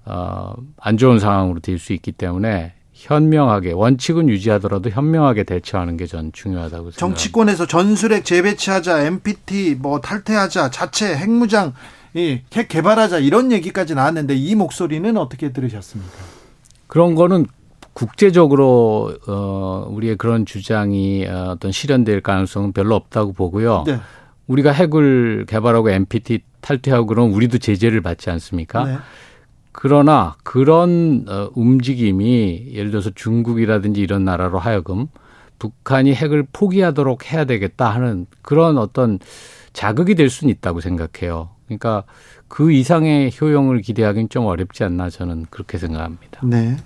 어안 0.06 0.98
좋은 0.98 1.19
상황으로 1.19 1.60
될 1.60 1.78
수 1.78 1.93
있기 1.93 2.12
때문에 2.12 2.74
현명하게 3.06 3.72
원칙은 3.74 4.30
유지하더라도 4.30 4.89
현명하게 4.89 5.44
대처하는 5.44 5.96
게 5.98 6.06
전 6.08 6.32
중요하다고 6.34 6.91
생각합니다. 6.91 7.00
정치권에서 7.00 7.65
전술핵 7.68 8.26
재배치하자, 8.26 9.02
NPT 9.06 9.76
뭐 9.76 10.02
탈퇴하자, 10.02 10.70
자체 10.72 11.15
핵무장 11.15 11.74
이핵 12.13 12.68
개발하자 12.70 13.20
이런 13.20 13.52
얘기까지 13.52 13.94
나왔는데 13.94 14.36
이 14.36 14.56
목소리는 14.56 15.18
어떻게 15.18 15.52
들으셨습니까? 15.52 16.12
그런 16.88 17.13
거는 17.15 17.46
국제적으로 17.94 19.13
어 19.28 19.88
우리의 19.89 20.15
그런 20.18 20.46
주장이 20.46 21.26
어, 21.28 21.52
어떤 21.52 21.72
실현될 21.72 22.22
가능성은 22.22 22.72
별로 22.74 22.96
없다고 22.96 23.34
보고요. 23.34 23.84
네. 23.86 24.00
우리가 24.48 24.72
핵을 24.72 25.46
개발하고 25.48 25.89
NPT 25.89 26.39
탈퇴하고 26.62 27.06
그러면 27.08 27.34
우리도 27.34 27.58
제재를 27.58 28.02
받지 28.02 28.30
않습니까? 28.30 28.84
네. 28.86 28.98
그러나 29.77 30.38
그런 30.43 31.25
어, 31.27 31.49
움직임이 31.53 32.69
예를 32.71 32.91
들어서 32.91 33.09
중국이라든지 33.13 33.99
이런 33.99 34.23
나라로 34.23 34.57
하여금 34.57 35.07
북한이 35.59 36.13
핵을 36.13 36.47
포기하도록 36.53 37.31
해야 37.31 37.43
되겠다 37.43 37.89
하는 37.89 38.25
그런 38.41 38.77
어떤 38.77 39.19
자극이 39.73 40.15
될 40.15 40.29
수는 40.29 40.53
있다고 40.53 40.79
생각해요. 40.79 41.49
그러니까 41.65 42.03
그 42.47 42.71
이상의 42.71 43.33
효용을 43.39 43.81
기대하기는 43.81 44.29
좀 44.29 44.45
어렵지 44.45 44.85
않나 44.85 45.09
저는 45.09 45.47
그렇게 45.49 45.77
생각합니다. 45.77 46.39
네. 46.45 46.77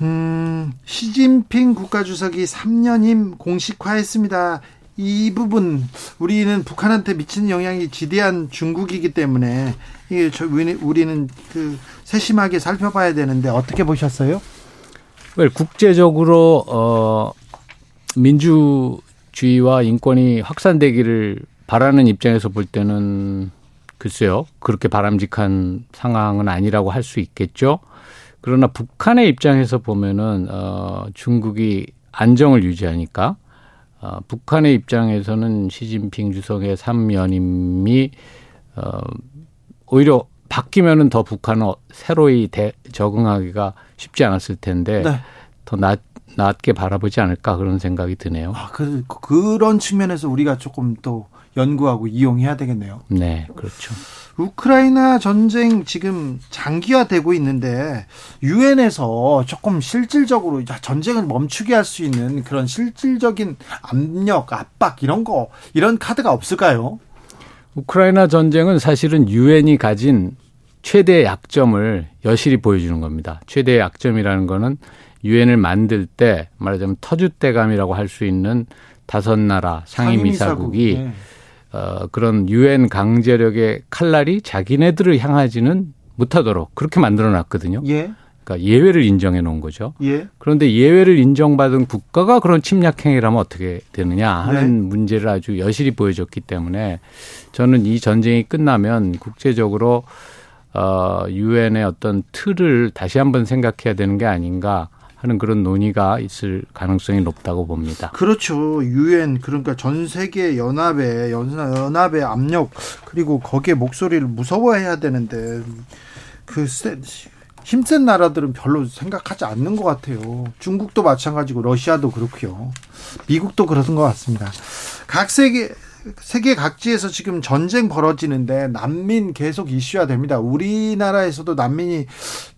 음, 0.00 0.72
시진핑 0.84 1.74
국가주석이 1.74 2.42
3년 2.42 3.04
임 3.04 3.36
공식화했습니다. 3.36 4.62
이 4.96 5.32
부분 5.34 5.82
우리는 6.18 6.62
북한한테 6.64 7.14
미치는 7.14 7.48
영향이 7.48 7.88
지대한 7.88 8.50
중국이기 8.50 9.14
때문에 9.14 9.74
이게 10.10 10.30
저 10.30 10.46
우리는 10.46 11.28
그 11.52 11.78
세심하게 12.04 12.58
살펴봐야 12.58 13.14
되는데 13.14 13.48
어떻게 13.48 13.84
보셨어요? 13.84 14.42
국제적으로 15.54 16.64
어 16.68 17.32
민주주의와 18.16 19.80
인권이 19.82 20.40
확산되기를 20.42 21.40
바라는 21.66 22.06
입장에서 22.06 22.50
볼 22.50 22.66
때는 22.66 23.50
글쎄요 23.96 24.44
그렇게 24.58 24.88
바람직한 24.88 25.84
상황은 25.92 26.48
아니라고 26.48 26.90
할 26.90 27.02
수 27.02 27.18
있겠죠. 27.20 27.78
그러나 28.42 28.66
북한의 28.66 29.28
입장에서 29.28 29.78
보면은 29.78 30.48
어 30.50 31.06
중국이 31.14 31.86
안정을 32.10 32.62
유지하니까 32.64 33.36
어, 34.02 34.18
북한의 34.26 34.74
입장에서는 34.74 35.68
시진핑 35.70 36.32
주석의 36.32 36.76
삼연임이 36.76 38.10
어, 38.74 39.00
오히려 39.86 40.24
바뀌면은 40.48 41.08
더 41.08 41.22
북한은 41.22 41.72
새로이 41.92 42.48
대, 42.48 42.72
적응하기가 42.90 43.74
쉽지 43.96 44.24
않았을 44.24 44.56
텐데 44.56 45.02
네. 45.02 45.20
더 45.64 45.76
낫, 45.76 46.00
낫게 46.36 46.72
바라보지 46.72 47.20
않을까 47.20 47.56
그런 47.56 47.78
생각이 47.78 48.16
드네요. 48.16 48.52
아, 48.54 48.70
그, 48.72 49.04
그런 49.06 49.78
측면에서 49.78 50.28
우리가 50.28 50.58
조금 50.58 50.96
또 51.00 51.26
연구하고 51.56 52.06
이용해야 52.06 52.56
되겠네요. 52.56 53.02
네, 53.08 53.46
그렇죠. 53.54 53.94
우크라이나 54.38 55.18
전쟁 55.18 55.84
지금 55.84 56.40
장기화되고 56.50 57.34
있는데 57.34 58.06
유엔에서 58.42 59.44
조금 59.46 59.80
실질적으로 59.80 60.64
전쟁을 60.64 61.26
멈추게 61.26 61.74
할 61.74 61.84
수 61.84 62.02
있는 62.02 62.42
그런 62.42 62.66
실질적인 62.66 63.56
압력, 63.82 64.52
압박 64.52 65.02
이런 65.02 65.24
거 65.24 65.48
이런 65.74 65.98
카드가 65.98 66.32
없을까요? 66.32 66.98
우크라이나 67.74 68.26
전쟁은 68.26 68.78
사실은 68.78 69.28
유엔이 69.28 69.76
가진 69.78 70.36
최대 70.82 71.24
약점을 71.24 72.08
여실히 72.24 72.56
보여주는 72.56 73.00
겁니다. 73.00 73.40
최대 73.46 73.78
약점이라는 73.78 74.46
거는 74.46 74.78
유엔을 75.24 75.56
만들 75.56 76.06
때 76.06 76.48
말하자면 76.58 76.96
터줏대감이라고 76.96 77.90
할 77.92 78.08
수 78.08 78.24
있는 78.24 78.66
다섯 79.06 79.38
나라 79.38 79.82
상임이사국이 79.86 80.94
네. 80.98 81.12
어, 81.72 82.06
그런 82.08 82.48
유엔 82.48 82.88
강제력의 82.88 83.82
칼날이 83.90 84.42
자기네들을 84.42 85.18
향하지는 85.18 85.94
못하도록 86.16 86.74
그렇게 86.74 87.00
만들어 87.00 87.30
놨거든요. 87.30 87.82
예. 87.86 88.12
그러니까 88.44 88.68
예외를 88.68 89.04
인정해 89.04 89.40
놓은 89.40 89.60
거죠. 89.60 89.94
예. 90.02 90.28
그런데 90.38 90.72
예외를 90.72 91.18
인정받은 91.18 91.86
국가가 91.86 92.40
그런 92.40 92.60
침략 92.60 93.06
행위를 93.06 93.26
하면 93.26 93.40
어떻게 93.40 93.80
되느냐 93.92 94.30
하는 94.30 94.82
네. 94.82 94.86
문제를 94.88 95.28
아주 95.28 95.58
여실히 95.58 95.92
보여줬기 95.92 96.40
때문에 96.40 97.00
저는 97.52 97.86
이 97.86 98.00
전쟁이 98.00 98.42
끝나면 98.42 99.18
국제적으로 99.18 100.02
어 100.74 101.24
유엔의 101.28 101.84
어떤 101.84 102.22
틀을 102.32 102.90
다시 102.94 103.18
한번 103.18 103.44
생각해야 103.44 103.94
되는 103.94 104.18
게 104.18 104.26
아닌가 104.26 104.88
하는 105.22 105.38
그런 105.38 105.62
논의가 105.62 106.18
있을 106.18 106.64
가능성이 106.74 107.20
높다고 107.20 107.64
봅니다. 107.64 108.10
그렇죠. 108.10 108.84
유엔 108.84 109.40
그러니까 109.40 109.76
전 109.76 110.08
세계 110.08 110.58
연합의 110.58 111.30
연합의 111.30 112.24
압력 112.24 112.70
그리고 113.04 113.38
거기에 113.38 113.74
목소리를 113.74 114.26
무서워해야 114.26 114.96
되는데 114.96 115.62
그 116.44 116.66
힘센 117.62 118.04
나라들은 118.04 118.52
별로 118.52 118.84
생각하지 118.84 119.44
않는 119.44 119.76
것 119.76 119.84
같아요. 119.84 120.44
중국도 120.58 121.04
마찬가지고 121.04 121.62
러시아도 121.62 122.10
그렇고요. 122.10 122.72
미국도 123.28 123.66
그러는 123.66 123.94
것 123.94 124.02
같습니다. 124.02 124.50
각 125.06 125.30
세계 125.30 125.70
세계 126.20 126.56
각지에서 126.56 127.08
지금 127.08 127.40
전쟁 127.40 127.88
벌어지는데 127.88 128.66
난민 128.68 129.34
계속 129.34 129.70
이슈화 129.70 130.08
됩니다. 130.08 130.40
우리나라에서도 130.40 131.54
난민이 131.54 132.06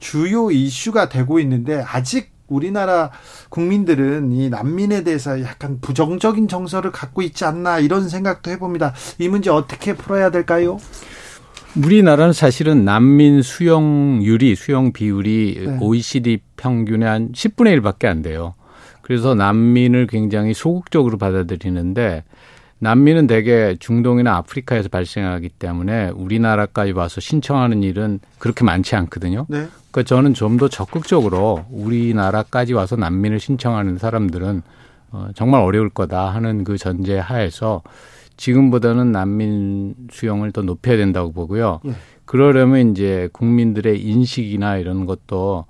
주요 0.00 0.50
이슈가 0.50 1.10
되고 1.10 1.38
있는데 1.40 1.84
아직 1.86 2.33
우리나라 2.48 3.10
국민들은 3.48 4.32
이 4.32 4.50
난민에 4.50 5.04
대해서 5.04 5.40
약간 5.42 5.78
부정적인 5.80 6.48
정서를 6.48 6.92
갖고 6.92 7.22
있지 7.22 7.44
않나 7.44 7.78
이런 7.78 8.08
생각도 8.08 8.50
해봅니다. 8.50 8.94
이 9.18 9.28
문제 9.28 9.50
어떻게 9.50 9.94
풀어야 9.94 10.30
될까요? 10.30 10.78
우리나라는 11.76 12.32
사실은 12.32 12.84
난민 12.84 13.42
수용률이 13.42 14.54
수용 14.54 14.92
비율이 14.92 15.64
네. 15.66 15.78
OECD 15.80 16.38
평균의 16.56 17.08
한 17.08 17.32
10분의 17.32 17.80
1밖에 17.80 18.06
안 18.06 18.22
돼요. 18.22 18.54
그래서 19.02 19.34
난민을 19.34 20.06
굉장히 20.06 20.54
소극적으로 20.54 21.18
받아들이는데 21.18 22.24
난민은 22.84 23.26
대개 23.26 23.76
중동이나 23.80 24.36
아프리카에서 24.36 24.90
발생하기 24.90 25.48
때문에 25.48 26.10
우리나라까지 26.10 26.92
와서 26.92 27.18
신청하는 27.18 27.82
일은 27.82 28.20
그렇게 28.38 28.62
많지 28.62 28.94
않거든요. 28.94 29.46
네. 29.48 29.68
그러니까 29.90 30.02
저는 30.02 30.34
좀 30.34 30.58
더 30.58 30.68
적극적으로 30.68 31.64
우리나라까지 31.70 32.74
와서 32.74 32.96
난민을 32.96 33.40
신청하는 33.40 33.96
사람들은 33.96 34.62
어, 35.12 35.28
정말 35.34 35.62
어려울 35.62 35.88
거다 35.88 36.28
하는 36.28 36.62
그 36.62 36.76
전제 36.76 37.18
하에서 37.18 37.82
지금보다는 38.36 39.12
난민 39.12 39.94
수용을 40.10 40.52
더 40.52 40.60
높여야 40.60 40.98
된다고 40.98 41.32
보고요. 41.32 41.80
예. 41.86 41.92
그러려면 42.26 42.90
이제 42.90 43.30
국민들의 43.32 43.98
인식이나 43.98 44.76
이런 44.76 45.06
것도 45.06 45.64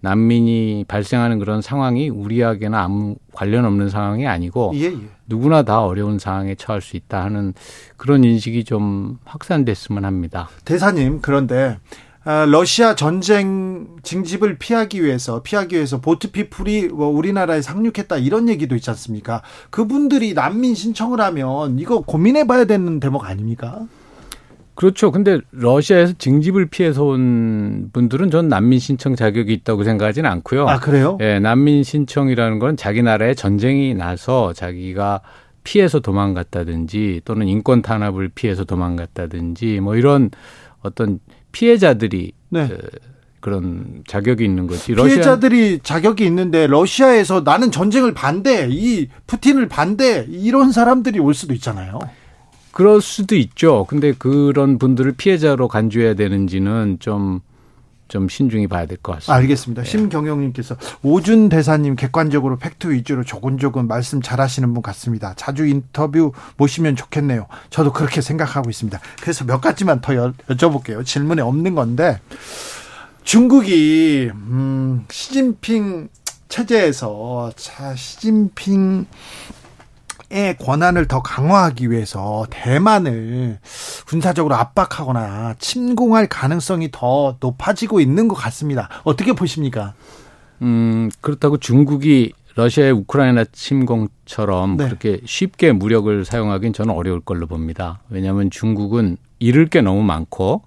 난민이 0.00 0.84
발생하는 0.86 1.38
그런 1.38 1.60
상황이 1.60 2.08
우리에게는 2.08 2.78
아무 2.78 3.16
관련 3.32 3.64
없는 3.64 3.88
상황이 3.88 4.26
아니고 4.26 4.72
예, 4.74 4.84
예. 4.84 4.98
누구나 5.26 5.62
다 5.62 5.84
어려운 5.84 6.18
상황에 6.18 6.54
처할 6.54 6.80
수 6.80 6.96
있다 6.96 7.24
하는 7.24 7.54
그런 7.96 8.24
인식이 8.24 8.64
좀 8.64 9.18
확산됐으면 9.24 10.04
합니다. 10.04 10.48
대사님 10.64 11.20
그런데 11.20 11.78
아, 12.24 12.44
러시아 12.44 12.94
전쟁 12.94 13.86
징집을 14.02 14.58
피하기 14.58 15.02
위해서 15.02 15.42
피하기 15.42 15.74
위해서 15.76 16.00
보트피플이 16.00 16.88
뭐 16.88 17.08
우리나라에 17.08 17.62
상륙했다 17.62 18.18
이런 18.18 18.48
얘기도 18.48 18.76
있지 18.76 18.90
않습니까? 18.90 19.42
그분들이 19.70 20.34
난민 20.34 20.74
신청을 20.74 21.20
하면 21.20 21.78
이거 21.78 22.00
고민해봐야 22.00 22.66
되는 22.66 23.00
대목 23.00 23.24
아닙니까? 23.24 23.86
그렇죠. 24.78 25.10
근데 25.10 25.40
러시아에서 25.50 26.12
징집을 26.18 26.66
피해서 26.66 27.02
온 27.02 27.90
분들은 27.92 28.30
전 28.30 28.46
난민 28.46 28.78
신청 28.78 29.16
자격이 29.16 29.52
있다고 29.52 29.82
생각하지는 29.82 30.30
않고요. 30.30 30.68
아 30.68 30.78
그래요? 30.78 31.18
예, 31.20 31.40
난민 31.40 31.82
신청이라는 31.82 32.60
건 32.60 32.76
자기 32.76 33.02
나라에 33.02 33.34
전쟁이 33.34 33.92
나서 33.94 34.52
자기가 34.52 35.22
피해서 35.64 35.98
도망갔다든지 35.98 37.22
또는 37.24 37.48
인권 37.48 37.82
탄압을 37.82 38.28
피해서 38.28 38.62
도망갔다든지 38.62 39.80
뭐 39.80 39.96
이런 39.96 40.30
어떤 40.82 41.18
피해자들이 41.50 42.30
네. 42.50 42.68
그, 42.68 42.78
그런 43.40 44.04
자격이 44.06 44.44
있는 44.44 44.68
거지. 44.68 44.94
피해자들이 44.94 45.80
자격이 45.82 46.24
있는데 46.26 46.68
러시아에서 46.68 47.40
나는 47.40 47.72
전쟁을 47.72 48.14
반대, 48.14 48.68
이 48.70 49.08
푸틴을 49.26 49.66
반대 49.66 50.24
이런 50.28 50.70
사람들이 50.70 51.18
올 51.18 51.34
수도 51.34 51.52
있잖아요. 51.52 51.98
그럴 52.78 53.00
수도 53.00 53.34
있죠. 53.34 53.84
근데 53.88 54.12
그런 54.12 54.78
분들을 54.78 55.10
피해자로 55.16 55.66
간주해야 55.66 56.14
되는지는 56.14 56.98
좀, 57.00 57.40
좀 58.06 58.28
신중히 58.28 58.68
봐야 58.68 58.86
될 58.86 58.98
것 59.02 59.14
같습니다. 59.14 59.34
알겠습니다. 59.34 59.82
네. 59.82 59.88
심경영님께서 59.90 60.76
오준 61.02 61.48
대사님 61.48 61.96
객관적으로 61.96 62.56
팩트 62.56 62.92
위주로 62.92 63.24
조곤조곤 63.24 63.88
말씀 63.88 64.22
잘하시는 64.22 64.72
분 64.74 64.80
같습니다. 64.84 65.34
자주 65.34 65.66
인터뷰 65.66 66.30
모시면 66.56 66.94
좋겠네요. 66.94 67.48
저도 67.70 67.92
그렇게 67.92 68.20
생각하고 68.20 68.70
있습니다. 68.70 69.00
그래서 69.22 69.44
몇 69.44 69.60
가지만 69.60 70.00
더 70.00 70.14
여, 70.14 70.32
여쭤볼게요. 70.48 71.04
질문에 71.04 71.42
없는 71.42 71.74
건데 71.74 72.20
중국이 73.24 74.30
음, 74.32 75.04
시진핑 75.10 76.10
체제에서 76.48 77.50
자 77.56 77.96
시진핑 77.96 79.04
의 80.30 80.58
권한을 80.58 81.08
더 81.08 81.22
강화하기 81.22 81.90
위해서 81.90 82.46
대만을 82.50 83.58
군사적으로 84.06 84.56
압박하거나 84.56 85.54
침공할 85.58 86.26
가능성이 86.26 86.90
더 86.92 87.36
높아지고 87.40 88.00
있는 88.00 88.28
것 88.28 88.34
같습니다. 88.34 88.90
어떻게 89.04 89.32
보십니까? 89.32 89.94
음, 90.60 91.10
그렇다고 91.22 91.56
중국이 91.56 92.32
러시아의 92.56 92.92
우크라이나 92.92 93.44
침공처럼 93.52 94.76
네. 94.76 94.84
그렇게 94.86 95.20
쉽게 95.24 95.72
무력을 95.72 96.24
사용하기는 96.24 96.72
저는 96.74 96.92
어려울 96.92 97.20
걸로 97.20 97.46
봅니다. 97.46 98.00
왜냐하면 98.10 98.50
중국은 98.50 99.16
잃을 99.38 99.68
게 99.68 99.80
너무 99.80 100.02
많고 100.02 100.62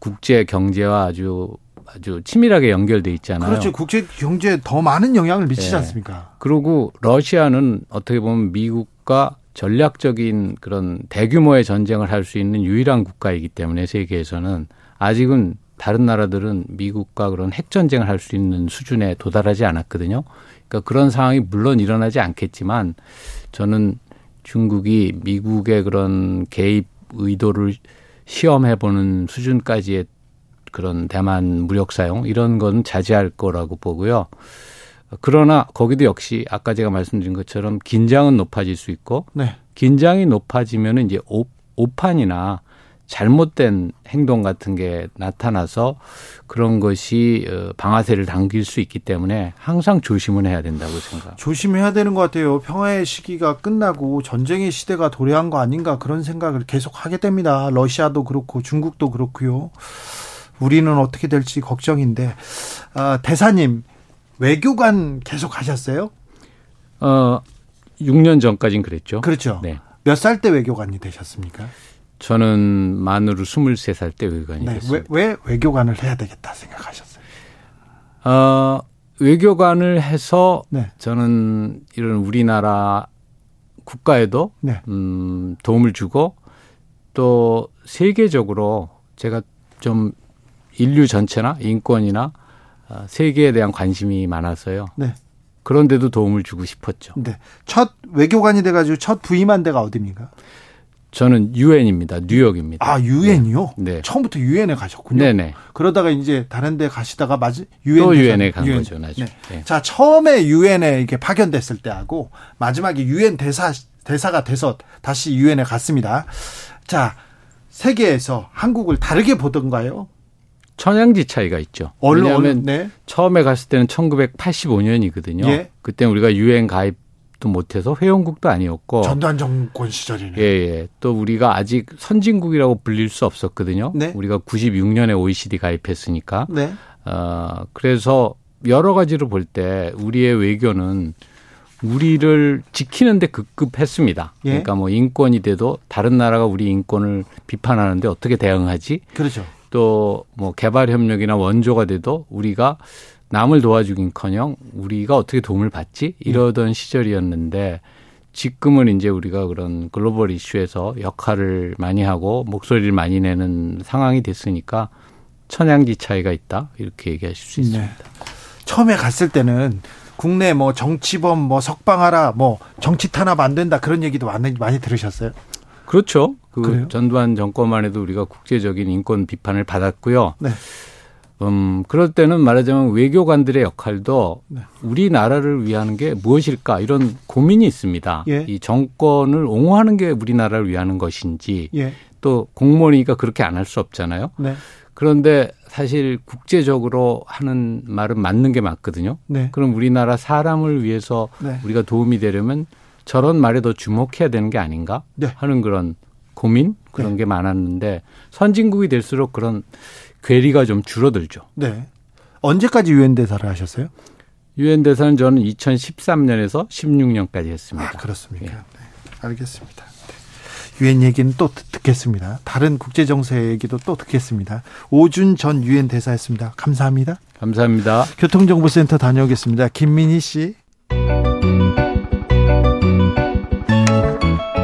국제 0.00 0.44
경제와 0.44 1.04
아주 1.04 1.56
아주 1.94 2.20
치밀하게 2.24 2.70
연결돼 2.70 3.12
있잖아요. 3.14 3.48
그렇죠. 3.48 3.72
국제 3.72 4.04
경제에 4.04 4.58
더 4.62 4.82
많은 4.82 5.16
영향을 5.16 5.46
미치지 5.46 5.70
네. 5.70 5.76
않습니까? 5.76 6.34
그리고 6.38 6.92
러시아는 7.00 7.80
어떻게 7.88 8.20
보면 8.20 8.52
미국과 8.52 9.36
전략적인 9.54 10.56
그런 10.60 11.00
대규모의 11.08 11.64
전쟁을 11.64 12.10
할 12.12 12.24
수 12.24 12.38
있는 12.38 12.62
유일한 12.62 13.04
국가이기 13.04 13.48
때문에 13.48 13.86
세계에서는 13.86 14.66
아직은 14.98 15.54
다른 15.78 16.06
나라들은 16.06 16.64
미국과 16.68 17.30
그런 17.30 17.52
핵 17.52 17.70
전쟁을 17.70 18.08
할 18.08 18.18
수 18.18 18.36
있는 18.36 18.68
수준에 18.68 19.14
도달하지 19.18 19.64
않았거든요. 19.64 20.24
그러니까 20.68 20.80
그런 20.86 21.10
상황이 21.10 21.40
물론 21.40 21.80
일어나지 21.80 22.20
않겠지만 22.20 22.94
저는 23.52 23.98
중국이 24.42 25.12
미국의 25.24 25.84
그런 25.84 26.44
개입 26.46 26.86
의도를 27.14 27.74
시험해 28.26 28.76
보는 28.76 29.26
수준까지의 29.28 30.04
그런 30.72 31.08
대만 31.08 31.62
무력 31.62 31.92
사용 31.92 32.26
이런 32.26 32.58
건 32.58 32.84
자제할 32.84 33.30
거라고 33.30 33.76
보고요. 33.76 34.26
그러나 35.20 35.66
거기도 35.74 36.04
역시 36.04 36.44
아까 36.50 36.74
제가 36.74 36.90
말씀드린 36.90 37.32
것처럼 37.32 37.78
긴장은 37.84 38.36
높아질 38.36 38.76
수 38.76 38.90
있고 38.90 39.26
네. 39.32 39.56
긴장이 39.74 40.26
높아지면은 40.26 41.06
이제 41.06 41.18
오, 41.26 41.46
오판이나 41.76 42.60
잘못된 43.06 43.92
행동 44.06 44.42
같은 44.42 44.74
게 44.74 45.08
나타나서 45.16 45.96
그런 46.46 46.78
것이 46.78 47.46
어, 47.50 47.70
방아쇠를 47.76 48.26
당길 48.26 48.64
수 48.64 48.80
있기 48.80 48.98
때문에 48.98 49.54
항상 49.56 50.02
조심은 50.02 50.44
해야 50.44 50.60
된다고 50.60 50.92
생각. 50.92 51.36
조심해야 51.38 51.94
되는 51.94 52.12
것 52.12 52.20
같아요. 52.20 52.60
평화의 52.60 53.06
시기가 53.06 53.56
끝나고 53.56 54.22
전쟁의 54.22 54.70
시대가 54.70 55.10
도래한 55.10 55.48
거 55.48 55.58
아닌가 55.58 55.98
그런 55.98 56.22
생각을 56.22 56.64
계속 56.66 57.04
하게 57.04 57.16
됩니다. 57.16 57.70
러시아도 57.72 58.24
그렇고 58.24 58.60
중국도 58.60 59.10
그렇고요. 59.10 59.70
우리는 60.60 60.96
어떻게 60.98 61.28
될지 61.28 61.60
걱정인데 61.60 62.34
어, 62.94 63.18
대사님 63.22 63.84
외교관 64.38 65.20
계속 65.20 65.58
하셨어요? 65.58 66.10
어 67.00 67.40
6년 68.00 68.40
전까지는 68.40 68.82
그랬죠. 68.82 69.20
그렇죠. 69.20 69.60
네. 69.62 69.78
몇 70.04 70.14
살 70.16 70.40
때 70.40 70.48
외교관이 70.48 70.98
되셨습니까? 70.98 71.66
저는 72.18 72.96
만으로 72.96 73.44
23살 73.44 74.16
때 74.16 74.26
외교관이 74.26 74.64
네. 74.64 74.74
됐습니다. 74.74 75.06
왜, 75.10 75.26
왜 75.30 75.36
외교관을 75.44 76.02
해야 76.02 76.14
되겠다 76.16 76.52
생각하셨어요? 76.54 77.22
어, 78.24 78.80
외교관을 79.20 80.00
해서 80.02 80.62
네. 80.70 80.90
저는 80.98 81.82
이런 81.96 82.16
우리나라 82.16 83.06
국가에도 83.84 84.52
네. 84.60 84.80
음, 84.88 85.56
도움을 85.62 85.92
주고 85.92 86.36
또 87.14 87.68
세계적으로 87.84 88.90
제가 89.16 89.42
좀 89.80 90.12
인류 90.78 91.06
전체나 91.06 91.56
인권이나 91.60 92.32
어, 92.88 93.04
세계에 93.08 93.52
대한 93.52 93.72
관심이 93.72 94.26
많아서요. 94.26 94.86
네. 94.96 95.14
그런데도 95.62 96.08
도움을 96.08 96.42
주고 96.42 96.64
싶었죠. 96.64 97.12
네. 97.16 97.36
첫 97.66 97.92
외교관이 98.12 98.62
돼가지고 98.62 98.96
첫 98.96 99.20
부임한 99.20 99.62
데가 99.62 99.82
어디입니까? 99.82 100.30
저는 101.10 101.56
유엔입니다. 101.56 102.20
뉴욕입니다. 102.26 102.86
아 102.86 103.00
유엔이요? 103.00 103.74
네. 103.78 103.94
네. 103.94 104.02
처음부터 104.02 104.38
유엔에 104.38 104.74
가셨군요. 104.74 105.18
네네. 105.22 105.54
그러다가 105.72 106.10
이제 106.10 106.46
다른데 106.48 106.88
가시다가 106.88 107.36
마지 107.38 107.66
유엔 107.86 108.02
또 108.04 108.16
유엔에 108.16 108.50
간 108.50 108.66
UN. 108.66 108.78
거죠. 108.78 108.98
나중에. 108.98 109.26
네. 109.26 109.56
네. 109.56 109.62
자 109.64 109.80
처음에 109.80 110.46
유엔에 110.46 110.98
이렇게 110.98 111.16
파견됐을 111.16 111.78
때하고 111.78 112.30
마지막에 112.58 113.04
유엔 113.04 113.36
대사 113.36 113.72
대사가 114.04 114.44
돼서 114.44 114.76
다시 115.00 115.34
유엔에 115.34 115.64
갔습니다. 115.64 116.26
자 116.86 117.16
세계에서 117.70 118.50
한국을 118.52 118.98
다르게 118.98 119.36
보던가요? 119.36 120.08
천양지 120.78 121.26
차이가 121.26 121.58
있죠. 121.58 121.92
얼른, 122.00 122.24
왜냐하면 122.24 122.62
네. 122.62 122.88
처음에 123.04 123.42
갔을 123.42 123.68
때는 123.68 123.86
1985년이거든요. 123.86 125.46
예. 125.48 125.70
그때 125.82 126.04
우리가 126.06 126.34
유엔 126.34 126.66
가입 126.66 126.96
도 127.40 127.48
못해서 127.48 127.94
회원국도 128.02 128.48
아니었고 128.48 129.02
전두환 129.02 129.38
정권 129.38 129.90
시절이네. 129.90 130.32
예, 130.38 130.42
예. 130.42 130.88
또 130.98 131.12
우리가 131.12 131.56
아직 131.56 131.86
선진국이라고 131.96 132.80
불릴 132.82 133.08
수 133.08 133.26
없었거든요. 133.26 133.92
네. 133.94 134.10
우리가 134.12 134.38
96년에 134.38 135.16
OECD 135.16 135.58
가입했으니까. 135.58 136.48
네. 136.50 136.72
어, 137.04 137.62
그래서 137.72 138.34
여러 138.66 138.92
가지로 138.92 139.28
볼 139.28 139.44
때 139.44 139.92
우리의 139.94 140.34
외교는 140.34 141.14
우리를 141.84 142.62
지키는데 142.72 143.28
급급했습니다. 143.28 144.34
예. 144.46 144.48
그러니까 144.48 144.74
뭐 144.74 144.88
인권이 144.88 145.38
돼도 145.38 145.78
다른 145.86 146.18
나라가 146.18 146.44
우리 146.44 146.66
인권을 146.66 147.22
비판하는데 147.46 148.08
어떻게 148.08 148.34
대응하지? 148.34 149.02
그렇죠. 149.14 149.44
또 149.70 150.26
뭐 150.38 150.52
개발 150.52 150.88
협력이나 150.90 151.36
원조가 151.36 151.84
돼도 151.86 152.26
우리가 152.30 152.78
남을 153.30 153.60
도와주긴커녕 153.60 154.56
우리가 154.72 155.16
어떻게 155.16 155.40
도움을 155.40 155.68
받지 155.68 156.14
이러던 156.20 156.68
음. 156.68 156.72
시절이었는데 156.72 157.80
지금은 158.32 158.88
이제 158.96 159.08
우리가 159.08 159.46
그런 159.48 159.90
글로벌 159.90 160.30
이슈에서 160.30 160.94
역할을 161.00 161.74
많이 161.76 162.02
하고 162.02 162.44
목소리를 162.44 162.92
많이 162.92 163.20
내는 163.20 163.80
상황이 163.84 164.22
됐으니까 164.22 164.88
천양지 165.48 165.96
차이가 165.96 166.30
있다 166.30 166.68
이렇게 166.78 167.10
얘기하실 167.10 167.46
수 167.46 167.60
있습니다. 167.60 167.84
네. 167.84 167.92
처음에 168.64 168.94
갔을 168.94 169.28
때는 169.28 169.80
국내 170.16 170.52
뭐 170.52 170.72
정치범 170.72 171.38
뭐 171.38 171.60
석방하라 171.60 172.32
뭐 172.36 172.58
정치 172.80 173.10
탄압 173.10 173.40
안 173.40 173.54
된다 173.54 173.80
그런 173.80 174.02
얘기도 174.04 174.26
많이 174.26 174.52
많이 174.52 174.78
들으셨어요? 174.78 175.32
그렇죠. 175.88 176.36
그 176.50 176.62
그래요? 176.62 176.88
전두환 176.88 177.34
정권만 177.34 177.84
해도 177.84 178.02
우리가 178.02 178.24
국제적인 178.24 178.88
인권 178.90 179.26
비판을 179.26 179.64
받았고요. 179.64 180.34
네. 180.40 180.50
음, 181.40 181.84
그럴 181.86 182.10
때는 182.12 182.40
말하자면 182.40 182.92
외교관들의 182.92 183.62
역할도 183.62 184.42
네. 184.48 184.60
우리나라를 184.82 185.66
위하는 185.66 185.96
게 185.96 186.12
무엇일까 186.14 186.80
이런 186.80 187.16
고민이 187.28 187.64
있습니다. 187.66 188.24
예. 188.28 188.44
이 188.48 188.58
정권을 188.58 189.44
옹호하는 189.46 189.96
게 189.96 190.10
우리나라를 190.10 190.68
위하는 190.68 190.98
것인지 190.98 191.68
예. 191.76 191.92
또 192.20 192.48
공무원이니까 192.54 193.14
그렇게 193.14 193.44
안 193.44 193.54
할 193.56 193.64
수 193.64 193.78
없잖아요. 193.80 194.30
네. 194.38 194.54
그런데 194.94 195.52
사실 195.68 196.18
국제적으로 196.24 197.22
하는 197.26 197.82
말은 197.86 198.18
맞는 198.20 198.50
게 198.50 198.60
맞거든요. 198.60 199.18
네. 199.28 199.48
그럼 199.52 199.74
우리나라 199.76 200.16
사람을 200.16 200.82
위해서 200.82 201.28
네. 201.38 201.60
우리가 201.64 201.82
도움이 201.82 202.18
되려면 202.18 202.66
저런 203.08 203.40
말에 203.40 203.62
더 203.62 203.72
주목해야 203.72 204.28
되는 204.30 204.50
게 204.50 204.58
아닌가 204.58 205.02
네. 205.14 205.32
하는 205.34 205.62
그런 205.62 205.94
고민 206.34 206.76
그런 206.92 207.12
네. 207.12 207.16
게 207.16 207.24
많았는데 207.24 208.02
선진국이 208.30 208.88
될수록 208.88 209.32
그런 209.32 209.62
괴리가 210.22 210.66
좀 210.66 210.82
줄어들죠. 210.82 211.40
네. 211.54 211.86
언제까지 212.42 212.92
유엔 212.92 213.14
대사를 213.14 213.48
하셨어요? 213.48 213.88
유엔 214.58 214.82
대사는 214.82 215.16
저는 215.16 215.42
2013년에서 215.42 216.68
16년까지 216.68 217.46
했습니다. 217.46 217.88
아, 217.88 217.92
그렇습니까? 217.92 218.46
예. 218.46 218.50
네. 218.50 219.18
알겠습니다. 219.22 219.84
네. 219.84 220.84
유엔 220.84 221.02
얘기는 221.02 221.32
또 221.38 221.48
듣겠습니다. 221.48 222.40
다른 222.44 222.76
국제 222.76 223.06
정세 223.06 223.42
얘기도 223.48 223.78
또 223.78 223.96
듣겠습니다. 223.96 224.62
오준 224.90 225.36
전 225.36 225.64
유엔 225.64 225.88
대사였습니다. 225.88 226.52
감사합니다. 226.58 227.18
감사합니다. 227.40 228.04
교통정보센터 228.18 228.98
다녀오겠습니다. 228.98 229.68
김민희 229.68 230.20
씨. 230.20 230.56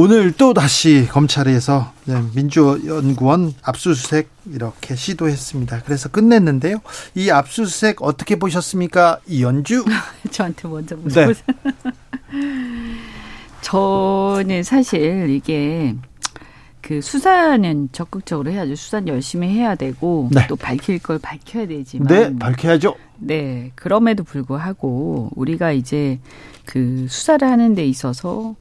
오늘 0.00 0.30
또 0.30 0.54
다시 0.54 1.08
검찰에서 1.10 1.92
네, 2.04 2.22
민주연구원 2.32 3.52
압수수색 3.62 4.28
이렇게 4.54 4.94
시도했습니다. 4.94 5.82
그래서 5.84 6.08
끝냈는데요. 6.08 6.76
이 7.16 7.30
압수수색 7.30 8.00
어떻게 8.02 8.36
보셨습니까? 8.36 9.18
이연주? 9.26 9.84
저한테 10.30 10.68
먼저 10.68 10.94
보세요. 10.94 11.26
네. 11.26 11.34
저는 13.62 14.62
사실 14.62 15.30
이게 15.30 15.96
그 16.80 17.00
수사는 17.00 17.88
적극적으로 17.90 18.52
해야죠. 18.52 18.76
수사는 18.76 19.08
열심히 19.08 19.48
해야 19.48 19.74
되고 19.74 20.28
네. 20.30 20.46
또 20.46 20.54
밝힐 20.54 21.00
걸 21.00 21.18
밝혀야 21.18 21.66
되지만 21.66 22.06
네, 22.06 22.38
밝혀야죠. 22.38 22.94
네, 23.16 23.72
그럼에도 23.74 24.22
불구하고 24.22 25.30
우리가 25.34 25.72
이제 25.72 26.20
그 26.66 27.06
수사를 27.10 27.48
하는 27.48 27.74
데 27.74 27.84
있어서 27.84 28.28
뭐 28.28 28.54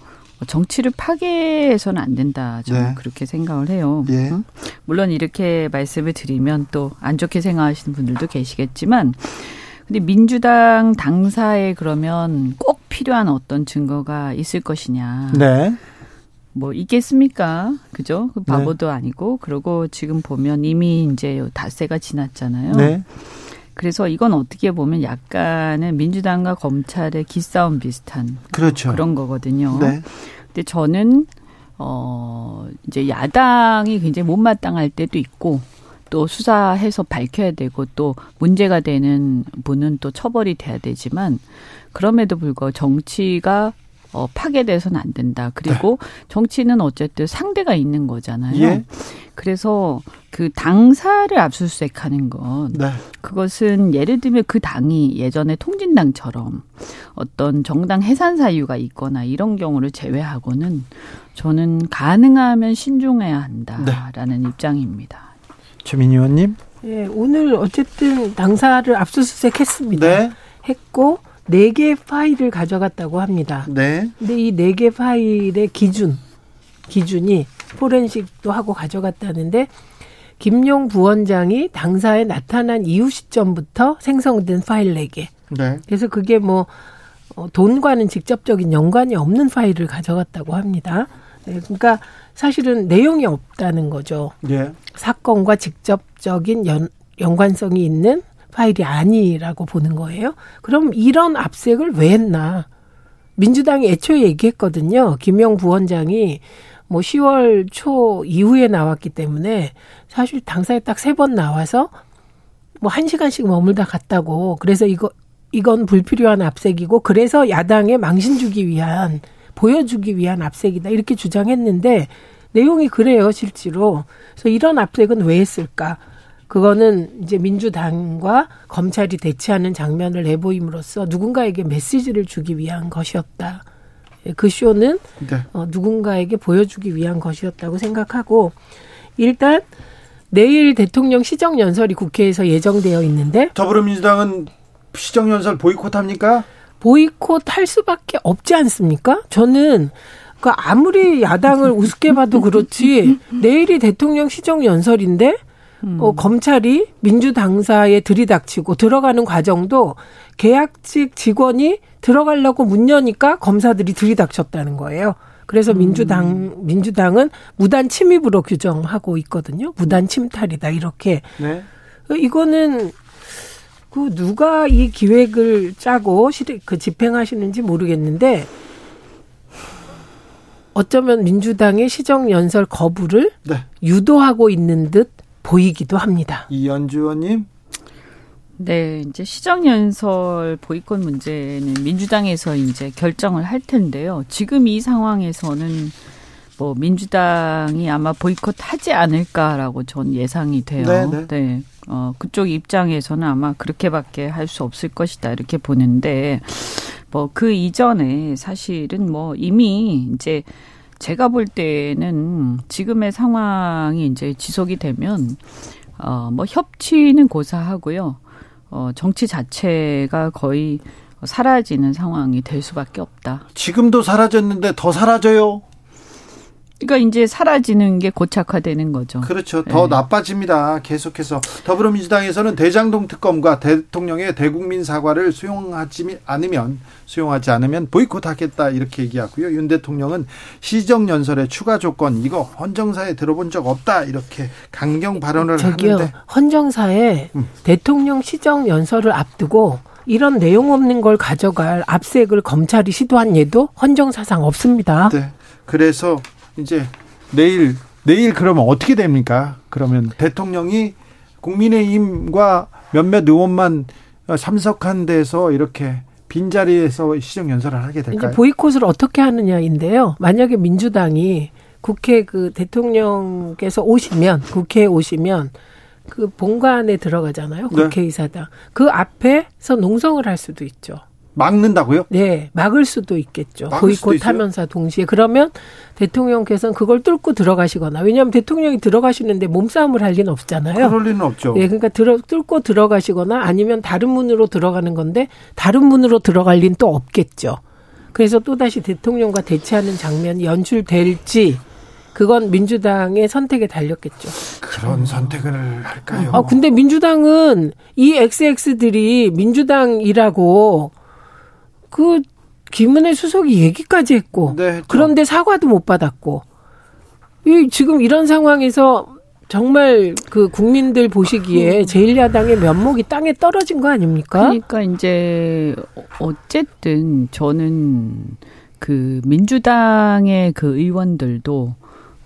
정치를 0.45 0.91
파괴해서는 0.95 2.01
안 2.01 2.15
된다. 2.15 2.61
저는 2.65 2.81
네. 2.89 2.93
그렇게 2.95 3.25
생각을 3.25 3.69
해요. 3.69 4.05
예. 4.09 4.31
물론 4.85 5.11
이렇게 5.11 5.67
말씀을 5.71 6.13
드리면 6.13 6.67
또 6.71 6.91
안 6.99 7.17
좋게 7.17 7.41
생각하시는 7.41 7.95
분들도 7.95 8.27
계시겠지만 8.27 9.13
근데 9.87 9.99
민주당 9.99 10.93
당사에 10.93 11.73
그러면 11.73 12.55
꼭 12.57 12.81
필요한 12.89 13.29
어떤 13.29 13.65
증거가 13.65 14.33
있을 14.33 14.59
것이냐. 14.61 15.31
네. 15.37 15.73
뭐 16.53 16.73
있겠습니까? 16.73 17.73
그죠? 17.91 18.31
그 18.33 18.41
바보도 18.41 18.87
네. 18.87 18.91
아니고 18.93 19.37
그러고 19.37 19.87
지금 19.87 20.21
보면 20.21 20.65
이미 20.65 21.07
이제 21.11 21.47
닷새가 21.53 21.99
지났잖아요. 21.99 22.73
네. 22.73 23.03
그래서 23.77 24.07
이건 24.07 24.33
어떻게 24.33 24.71
보면 24.71 25.03
약간은 25.03 25.97
민주당과 25.97 26.55
검찰의 26.55 27.23
기싸움 27.25 27.77
비슷한 27.79 28.39
그렇죠. 28.51 28.91
그런 28.91 29.13
거거든요. 29.13 29.77
네. 29.79 30.01
근데 30.47 30.63
저는 30.63 31.27
어 31.77 32.67
이제 32.87 33.07
야당이 33.07 33.99
굉장히 33.99 34.25
못마땅할 34.25 34.89
때도 34.89 35.19
있고 35.19 35.61
또 36.09 36.25
수사해서 36.25 37.03
밝혀야 37.03 37.51
되고 37.51 37.85
또 37.95 38.15
문제가 38.39 38.79
되는 38.79 39.43
분은 39.63 39.99
또 40.01 40.09
처벌이 40.09 40.55
돼야 40.55 40.79
되지만 40.79 41.37
그럼에도 41.91 42.35
불구하고 42.35 42.71
정치가 42.71 43.73
어, 44.13 44.27
파괴돼서는 44.33 44.99
안 44.99 45.13
된다. 45.13 45.51
그리고 45.53 45.97
네. 46.01 46.07
정치는 46.29 46.81
어쨌든 46.81 47.27
상대가 47.27 47.75
있는 47.75 48.07
거잖아요. 48.07 48.61
예. 48.61 48.83
그래서 49.35 50.01
그 50.31 50.49
당사를 50.55 51.37
압수수색하는 51.37 52.29
건 52.29 52.73
네. 52.73 52.91
그것은 53.21 53.93
예를 53.93 54.19
들면 54.19 54.45
그 54.47 54.59
당이 54.59 55.17
예전에 55.17 55.55
통진당처럼 55.55 56.63
어떤 57.13 57.63
정당 57.63 58.01
해산 58.01 58.37
사유가 58.37 58.77
있거나 58.77 59.23
이런 59.23 59.55
경우를 59.55 59.91
제외하고는 59.91 60.83
저는 61.35 61.89
가능하면 61.89 62.73
신중해야 62.73 63.39
한다라는 63.39 64.41
네. 64.41 64.49
입장입니다. 64.49 65.35
최민희 65.83 66.15
의원님. 66.15 66.55
예, 66.85 67.05
오늘 67.05 67.55
어쨌든 67.55 68.33
당사를 68.35 68.95
압수수색했습니다. 68.95 70.07
네. 70.07 70.31
했고 70.67 71.19
네 71.47 71.71
개 71.71 71.95
파일을 71.95 72.51
가져갔다고 72.51 73.21
합니다. 73.21 73.65
네. 73.69 74.09
근데 74.19 74.37
이 74.37 74.51
네 74.51 74.73
개 74.73 74.89
파일의 74.89 75.69
기준 75.69 76.17
기준이 76.89 77.45
포렌식도 77.77 78.51
하고 78.51 78.73
가져갔다는데 78.73 79.67
김용 80.39 80.87
부원장이 80.87 81.69
당사에 81.71 82.23
나타난 82.23 82.85
이후 82.85 83.09
시점부터 83.09 83.97
생성된 83.99 84.61
파일 84.67 84.93
4개. 84.95 85.27
네. 85.57 85.79
그래서 85.85 86.07
그게 86.07 86.37
뭐 86.37 86.65
어, 87.35 87.47
돈과는 87.51 88.07
직접적인 88.07 88.71
연관이 88.73 89.15
없는 89.15 89.49
파일을 89.49 89.87
가져갔다고 89.87 90.55
합니다. 90.55 91.07
네, 91.45 91.59
그러니까 91.61 91.99
사실은 92.35 92.87
내용이 92.87 93.25
없다는 93.25 93.89
거죠. 93.89 94.31
예. 94.49 94.71
사건과 94.95 95.55
직접적인 95.55 96.65
연, 96.67 96.87
연관성이 97.19 97.85
있는 97.85 98.21
파일이 98.57 98.83
아니라고 98.83 99.65
보는 99.65 99.95
거예요. 99.95 100.33
그럼 100.63 100.91
이런 100.95 101.35
압색을 101.35 101.91
왜 101.93 102.09
했나? 102.09 102.67
민주당이 103.35 103.87
애초에 103.87 104.23
얘기했거든요. 104.23 105.17
김영 105.19 105.57
부원장이 105.57 106.39
뭐 106.87 107.01
10월 107.01 107.67
초 107.71 108.25
이후에 108.25 108.67
나왔기 108.67 109.09
때문에 109.11 109.73
사실 110.09 110.41
당사에 110.41 110.79
딱 110.79 110.97
세 110.97 111.13
번 111.13 111.35
나와서 111.35 111.89
뭐 112.81 112.89
한 112.91 113.07
시간씩 113.07 113.45
머물다 113.47 113.85
갔다고. 113.85 114.55
그래서 114.59 114.87
이거 114.87 115.11
이건 115.51 115.85
불필요한 115.85 116.41
압색이고 116.41 117.01
그래서 117.01 117.49
야당에 117.49 117.97
망신 117.97 118.39
주기 118.39 118.65
위한 118.67 119.21
보여주기 119.53 120.17
위한 120.17 120.41
압색이다 120.41 120.89
이렇게 120.89 121.13
주장했는데 121.13 122.07
내용이 122.53 122.87
그래요 122.89 123.29
실제로. 123.31 124.03
그래서 124.33 124.49
이런 124.49 124.79
압색은 124.79 125.21
왜 125.25 125.39
했을까? 125.39 125.97
그거는 126.47 127.23
이제 127.23 127.37
민주당과 127.37 128.47
검찰이 128.67 129.17
대치하는 129.17 129.73
장면을 129.73 130.23
내보임으로써 130.23 131.05
누군가에게 131.09 131.63
메시지를 131.63 132.25
주기 132.25 132.57
위한 132.57 132.89
것이었다. 132.89 133.63
예, 134.25 134.33
그 134.33 134.49
쇼는 134.49 134.99
네. 135.29 135.37
어, 135.53 135.65
누군가에게 135.69 136.37
보여주기 136.37 136.95
위한 136.95 137.19
것이었다고 137.19 137.77
생각하고 137.77 138.51
일단 139.17 139.61
내일 140.29 140.75
대통령 140.75 141.23
시정연설이 141.23 141.93
국회에서 141.93 142.47
예정되어 142.47 143.01
있는데 143.03 143.49
더불어민주당은 143.53 144.47
시정연설 144.95 145.57
보이콧합니까? 145.57 146.43
보이콧 146.79 147.43
할 147.47 147.65
수밖에 147.65 148.19
없지 148.23 148.55
않습니까? 148.55 149.21
저는 149.29 149.89
그 150.39 150.49
아무리 150.49 151.23
야당을 151.23 151.71
우습게 151.71 152.13
봐도 152.13 152.41
그렇지 152.41 153.19
내일이 153.41 153.79
대통령 153.79 154.29
시정 154.29 154.63
연설인데 154.63 155.37
음. 155.83 155.97
어, 155.99 156.13
검찰이 156.13 156.87
민주당사에 157.01 157.99
들이닥치고 158.01 158.75
들어가는 158.75 159.25
과정도 159.25 159.95
계약직 160.37 161.15
직원이 161.15 161.79
들어가려고 162.01 162.65
문 162.65 162.89
여니까 162.89 163.37
검사들이 163.37 163.93
들이닥쳤다는 163.93 164.77
거예요. 164.77 165.15
그래서 165.45 165.71
음. 165.71 165.79
민주당 165.79 166.65
민주당은 166.65 167.29
무단 167.55 167.89
침입으로 167.89 168.41
규정하고 168.41 169.17
있거든요. 169.17 169.73
무단 169.77 170.07
침탈이다 170.07 170.69
이렇게. 170.69 171.21
네. 171.37 171.63
이거는 172.09 172.91
그 173.89 174.13
누가 174.13 174.67
이 174.67 174.89
기획을 174.89 175.75
짜고 175.75 176.29
그 176.65 176.77
집행하시는지 176.77 177.61
모르겠는데 177.61 178.45
어쩌면 180.73 181.23
민주당의 181.23 181.89
시정 181.89 182.29
연설 182.29 182.65
거부를 182.65 183.31
네. 183.43 183.55
유도하고 183.81 184.49
있는 184.49 184.91
듯 184.91 185.11
보이기도 185.47 185.97
합니다. 185.97 186.45
이연주 186.49 186.99
의원님. 186.99 187.45
네, 188.57 189.01
이제 189.07 189.23
시정연설 189.23 190.57
보이콧 190.59 190.99
문제는 190.99 191.75
민주당에서 191.83 192.55
이제 192.55 192.91
결정을 192.93 193.43
할 193.43 193.61
텐데요. 193.61 194.23
지금 194.27 194.67
이 194.67 194.81
상황에서는 194.81 195.69
뭐 196.57 196.73
민주당이 196.77 197.89
아마 197.89 198.11
보이콧하지 198.13 198.91
않을까라고 198.91 199.83
전 199.83 200.13
예상이 200.13 200.65
돼요. 200.65 200.85
네네. 200.85 201.11
네. 201.11 201.27
네. 201.27 201.63
어, 201.87 202.11
그쪽 202.17 202.49
입장에서는 202.49 203.25
아마 203.25 203.53
그렇게밖에 203.53 204.27
할 204.27 204.47
수 204.47 204.63
없을 204.63 204.89
것이다 204.89 205.31
이렇게 205.31 205.57
보는데 205.57 206.41
뭐 207.11 207.29
그 207.33 207.53
이전에 207.53 208.35
사실은 208.35 209.09
뭐 209.09 209.33
이미 209.35 210.09
이제 210.13 210.43
제가 210.99 211.27
볼 211.29 211.45
때는 211.45 212.59
지금의 212.67 213.11
상황이 213.11 214.05
이제 214.07 214.33
지속이 214.37 214.77
되면 214.77 215.37
어 215.99 216.29
뭐 216.31 216.45
협치는 216.47 217.27
고사하고요. 217.27 218.17
어 218.69 218.91
정치 218.95 219.27
자체가 219.27 220.29
거의 220.31 220.79
사라지는 221.23 221.93
상황이 221.93 222.41
될 222.41 222.61
수밖에 222.61 223.01
없다. 223.01 223.47
지금도 223.55 224.01
사라졌는데 224.03 224.73
더 224.75 224.91
사라져요. 224.91 225.63
그러니까 226.79 227.07
이제 227.07 227.25
사라지는 227.25 227.99
게 227.99 228.11
고착화되는 228.11 228.91
거죠. 228.91 229.21
그렇죠. 229.21 229.63
더 229.63 229.83
네. 229.83 229.95
나빠집니다. 229.95 230.79
계속해서 230.83 231.41
더불어민주당에서는 231.63 232.55
대장동 232.55 233.07
특검과 233.07 233.59
대통령의 233.59 234.35
대국민 234.35 234.83
사과를 234.83 235.31
수용하지 235.31 236.19
않으면 236.25 236.79
수용하지 237.05 237.49
않으면 237.51 237.87
보이콧하겠다 237.89 238.69
이렇게 238.69 239.03
얘기하고요. 239.03 239.51
윤 239.53 239.67
대통령은 239.67 240.27
시정 240.59 241.09
연설의 241.09 241.47
추가 241.47 241.79
조건 241.79 242.17
이거 242.23 242.43
헌정사에 242.43 243.15
들어본 243.15 243.49
적 243.49 243.65
없다 243.65 244.03
이렇게 244.03 244.49
강경 244.71 245.19
발언을 245.19 245.57
저기요, 245.57 245.93
하는데 245.95 246.13
헌정사에 246.35 247.31
음. 247.35 247.47
대통령 247.63 248.21
시정 248.21 248.67
연설을 248.67 249.11
앞두고 249.11 249.79
이런 250.05 250.37
내용 250.37 250.71
없는 250.71 251.01
걸 251.01 251.17
가져갈 251.17 251.83
압색을 251.87 252.41
검찰이 252.41 252.91
시도한 252.91 253.35
예도 253.35 253.69
헌정사상 253.81 254.43
없습니다. 254.43 255.09
네. 255.09 255.31
그래서 255.65 256.17
이제 256.57 256.83
내일 257.31 257.75
내일 258.03 258.33
그러면 258.33 258.65
어떻게 258.67 258.95
됩니까? 258.95 259.57
그러면 259.69 260.09
대통령이 260.17 260.93
국민의힘과 261.41 262.67
몇몇 262.91 263.27
의원만 263.27 263.85
참석한 264.37 265.05
데서 265.05 265.51
이렇게 265.51 266.01
빈자리에서 266.29 267.19
시정 267.19 267.49
연설을 267.49 267.83
하게 267.83 268.01
될까요? 268.01 268.29
이제 268.29 268.35
보이콧을 268.35 268.83
어떻게 268.83 269.21
하느냐인데요. 269.21 270.15
만약에 270.19 270.57
민주당이 270.57 271.51
국회 271.81 272.23
그 272.25 272.51
대통령께서 272.53 273.81
오시면 273.81 274.41
국회에 274.41 274.85
오시면 274.85 275.51
그 276.09 276.27
본관에 276.29 276.97
들어가잖아요. 276.97 277.69
네. 277.69 277.83
국회의사당. 277.83 278.43
네. 278.43 278.49
그 278.73 278.89
앞에서 278.89 279.75
농성을 279.75 280.25
할 280.25 280.37
수도 280.37 280.63
있죠. 280.65 280.95
막는다고요? 281.37 282.05
네, 282.09 282.49
막을 282.53 282.83
수도 282.83 283.17
있겠죠. 283.17 283.69
보이콧하면서 283.69 284.65
동시에 284.65 285.05
그러면 285.05 285.51
대통령께서는 285.95 286.73
그걸 286.73 287.03
뚫고 287.03 287.33
들어가시거나 287.33 288.01
왜냐하면 288.01 288.31
대통령이 288.31 288.79
들어가시는데 288.79 289.45
몸싸움을 289.47 290.01
할 290.01 290.13
리는 290.13 290.31
없잖아요. 290.31 290.89
그럴 290.89 291.03
리는 291.03 291.21
없죠. 291.21 291.53
네, 291.53 291.67
그러니까 291.67 291.89
들어 291.89 292.17
뚫고 292.17 292.61
들어가시거나 292.61 293.39
아니면 293.43 293.81
다른 293.83 294.09
문으로 294.09 294.47
들어가는 294.47 294.93
건데 294.95 295.27
다른 295.55 295.85
문으로 295.85 296.19
들어갈 296.19 296.57
리는 296.57 296.75
또 296.79 296.95
없겠죠. 296.95 297.59
그래서 298.13 298.39
또 298.39 298.57
다시 298.57 298.81
대통령과 298.81 299.41
대치하는 299.41 299.95
장면이 299.95 300.43
연출될지 300.43 301.59
그건 302.13 302.49
민주당의 302.49 303.27
선택에 303.27 303.67
달렸겠죠. 303.67 304.29
그런 304.59 305.05
선택을 305.05 305.53
할까요? 305.83 306.31
아, 306.33 306.41
근데 306.41 306.71
민주당은 306.71 307.73
이 307.95 308.15
XX들이 308.15 309.29
민주당이라고 309.35 310.91
그 311.89 312.21
김은혜 312.71 313.13
수석이 313.13 313.61
얘기까지 313.61 314.15
했고 314.15 314.53
네, 314.55 314.81
그런데 314.87 315.23
사과도 315.23 315.67
못 315.67 315.85
받았고 315.85 316.41
이 317.45 317.69
지금 317.71 318.01
이런 318.01 318.27
상황에서 318.27 319.17
정말 319.47 320.13
그 320.29 320.49
국민들 320.49 321.07
보시기에 321.07 321.83
제1야당의 321.83 322.59
면목이 322.59 323.03
땅에 323.03 323.33
떨어진 323.33 323.79
거 323.79 323.89
아닙니까? 323.89 324.41
그러니까 324.41 324.81
이제 324.81 325.73
어쨌든 326.19 327.29
저는 327.31 328.37
그 328.79 329.21
민주당의 329.25 330.51
그 330.51 330.77
의원들도 330.77 331.75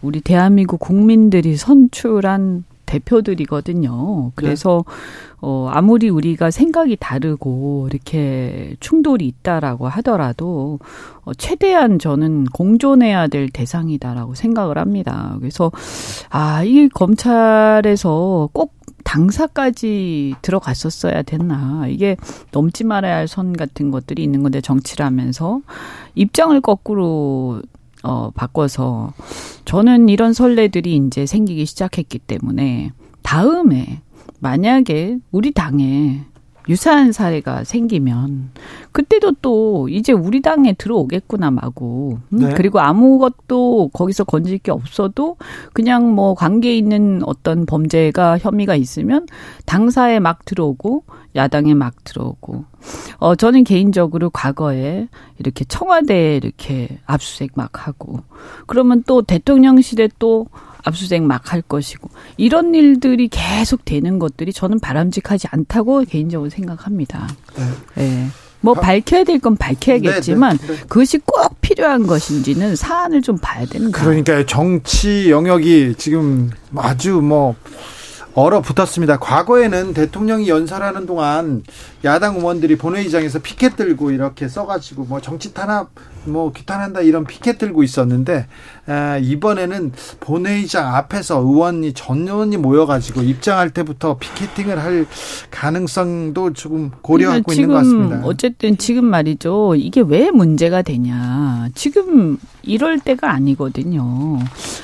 우리 0.02 0.22
대한민국 0.22 0.80
국민들이 0.80 1.56
선출한 1.56 2.64
대표들이거든요. 2.88 4.32
그래서 4.36 4.84
네. 4.88 4.94
어 5.42 5.70
아무리 5.74 6.10
우리가 6.10 6.52
생각이 6.52 6.98
다르고 7.00 7.88
이렇게 7.92 8.76
충돌이 8.80 9.26
있다라고 9.28 9.88
하더라도 9.88 10.80
어 11.24 11.34
최대한 11.34 11.98
저는 11.98 12.46
공존해야 12.46 13.28
될 13.28 13.50
대상이다라고 13.50 14.36
생각을 14.36 14.78
합니다. 14.78 15.36
그래서 15.40 15.72
아, 16.30 16.64
이 16.64 16.88
검찰에서 16.90 18.50
꼭 18.54 18.74
당사까지 19.04 20.36
들어갔었어야 20.42 21.24
됐나. 21.24 21.88
이게 21.88 22.18
넘지 22.52 22.84
말아야 22.84 23.16
할 23.16 23.28
선 23.28 23.54
같은 23.54 23.92
것들이 23.92 24.24
있는 24.24 24.44
건데 24.44 24.62
정치라면서 24.62 25.62
입장을 26.16 26.60
거꾸로 26.62 27.62
어, 28.04 28.32
바꿔서 28.36 29.14
저는 29.66 30.10
이런 30.10 30.34
선례들이 30.34 30.96
이제 31.08 31.26
생기기 31.26 31.66
시작했기 31.66 32.20
때문에 32.20 32.92
다음에 33.24 34.02
만약에 34.42 35.20
우리 35.32 35.52
당에 35.52 36.26
유사한 36.70 37.12
사례가 37.12 37.64
생기면 37.64 38.52
그때도 38.92 39.34
또 39.42 39.90
이제 39.90 40.14
우리 40.14 40.42
당에 40.42 40.74
들어오겠구나 40.74 41.50
마고 41.52 42.20
음? 42.34 42.38
네. 42.38 42.54
그리고 42.56 42.80
아무것도 42.80 43.90
거기서 43.94 44.26
건질 44.26 44.60
게 44.60 44.72
없어도 44.72 45.38
그냥 45.74 46.14
뭐 46.14 46.36
관계 46.36 46.76
있는 46.78 47.22
어떤 47.26 47.66
범죄가 47.66 48.38
혐의가 48.38 48.76
있으면 48.76 49.26
당사에 49.66 50.20
막 50.20 50.46
들어오고 50.46 51.04
야당에 51.36 51.74
막 51.74 52.04
들어오고 52.04 52.66
어 53.20 53.36
저는 53.36 53.64
개인적으로 53.64 54.30
과거에 54.30 55.08
이렇게 55.40 55.66
청와대에 55.66 56.36
이렇게 56.38 57.00
압수수색 57.06 57.52
막 57.56 57.88
하고 57.88 58.20
그러면 58.68 59.04
또 59.08 59.22
대통령실에 59.22 60.10
또 60.20 60.48
압수수색 60.84 61.24
막 61.24 61.52
할 61.52 61.62
것이고 61.62 62.10
이런 62.38 62.74
일들이 62.76 63.28
계속 63.28 63.84
되는 63.84 64.20
것들이 64.20 64.54
저는 64.54 64.80
바람직하지 64.80 65.48
않다고 65.52 66.04
개인적으로 66.06 66.50
생각합니다. 66.50 67.28
네. 67.56 67.64
네. 67.96 68.28
뭐 68.64 68.76
밝혀야 68.76 69.24
될 69.24 69.40
건 69.40 69.58
밝혀야겠지만 69.58 70.58
네, 70.58 70.68
네, 70.68 70.74
네. 70.76 70.80
그것이 70.88 71.18
꼭 71.18 71.60
필요한 71.62 72.06
것인지는 72.06 72.76
사안을 72.76 73.24
좀 73.24 73.38
봐야 73.42 73.66
되는 73.66 73.92
거예요. 73.92 74.06
그러니까 74.06 74.46
정치 74.46 75.32
영역이 75.32 75.96
지금 75.98 76.52
아주 76.76 77.22
뭐 77.22 77.56
얼어붙었습니다. 78.34 79.20
과거에는 79.20 79.94
대통령이 79.94 80.48
연설하는 80.48 81.06
동안 81.06 81.64
야당 82.06 82.38
의원들이 82.38 82.78
본회의장에서 82.78 83.40
피켓 83.40 83.76
들고 83.76 84.12
이렇게 84.12 84.48
써가지고 84.48 85.04
뭐 85.06 85.20
정치 85.20 85.54
탄압 85.54 85.90
뭐 86.26 86.52
규탄한다 86.52 87.02
이런 87.02 87.26
피켓 87.26 87.58
들고 87.58 87.84
있었는데 87.84 88.48
아, 88.88 89.18
이번에는 89.18 89.92
본회의장 90.20 90.96
앞에서 90.96 91.40
의원이 91.40 91.94
전 91.94 92.28
의원이 92.28 92.58
모여가지고 92.58 93.22
입장할 93.22 93.72
때부터 93.72 94.18
피켓팅을 94.18 94.80
할 94.82 95.06
가능성도 95.50 96.54
조금 96.54 96.92
고려하고 97.02 97.54
있는 97.54 97.68
것 97.70 97.74
같습니다. 97.76 98.22
어쨌든 98.24 98.78
지금 98.78 99.06
말이죠. 99.06 99.76
이게 99.76 100.02
왜 100.02 100.32
문제가 100.32 100.82
되냐. 100.82 101.70
지금 101.76 102.38
이럴 102.64 103.00
때가 103.00 103.32
아니거든요. 103.32 104.40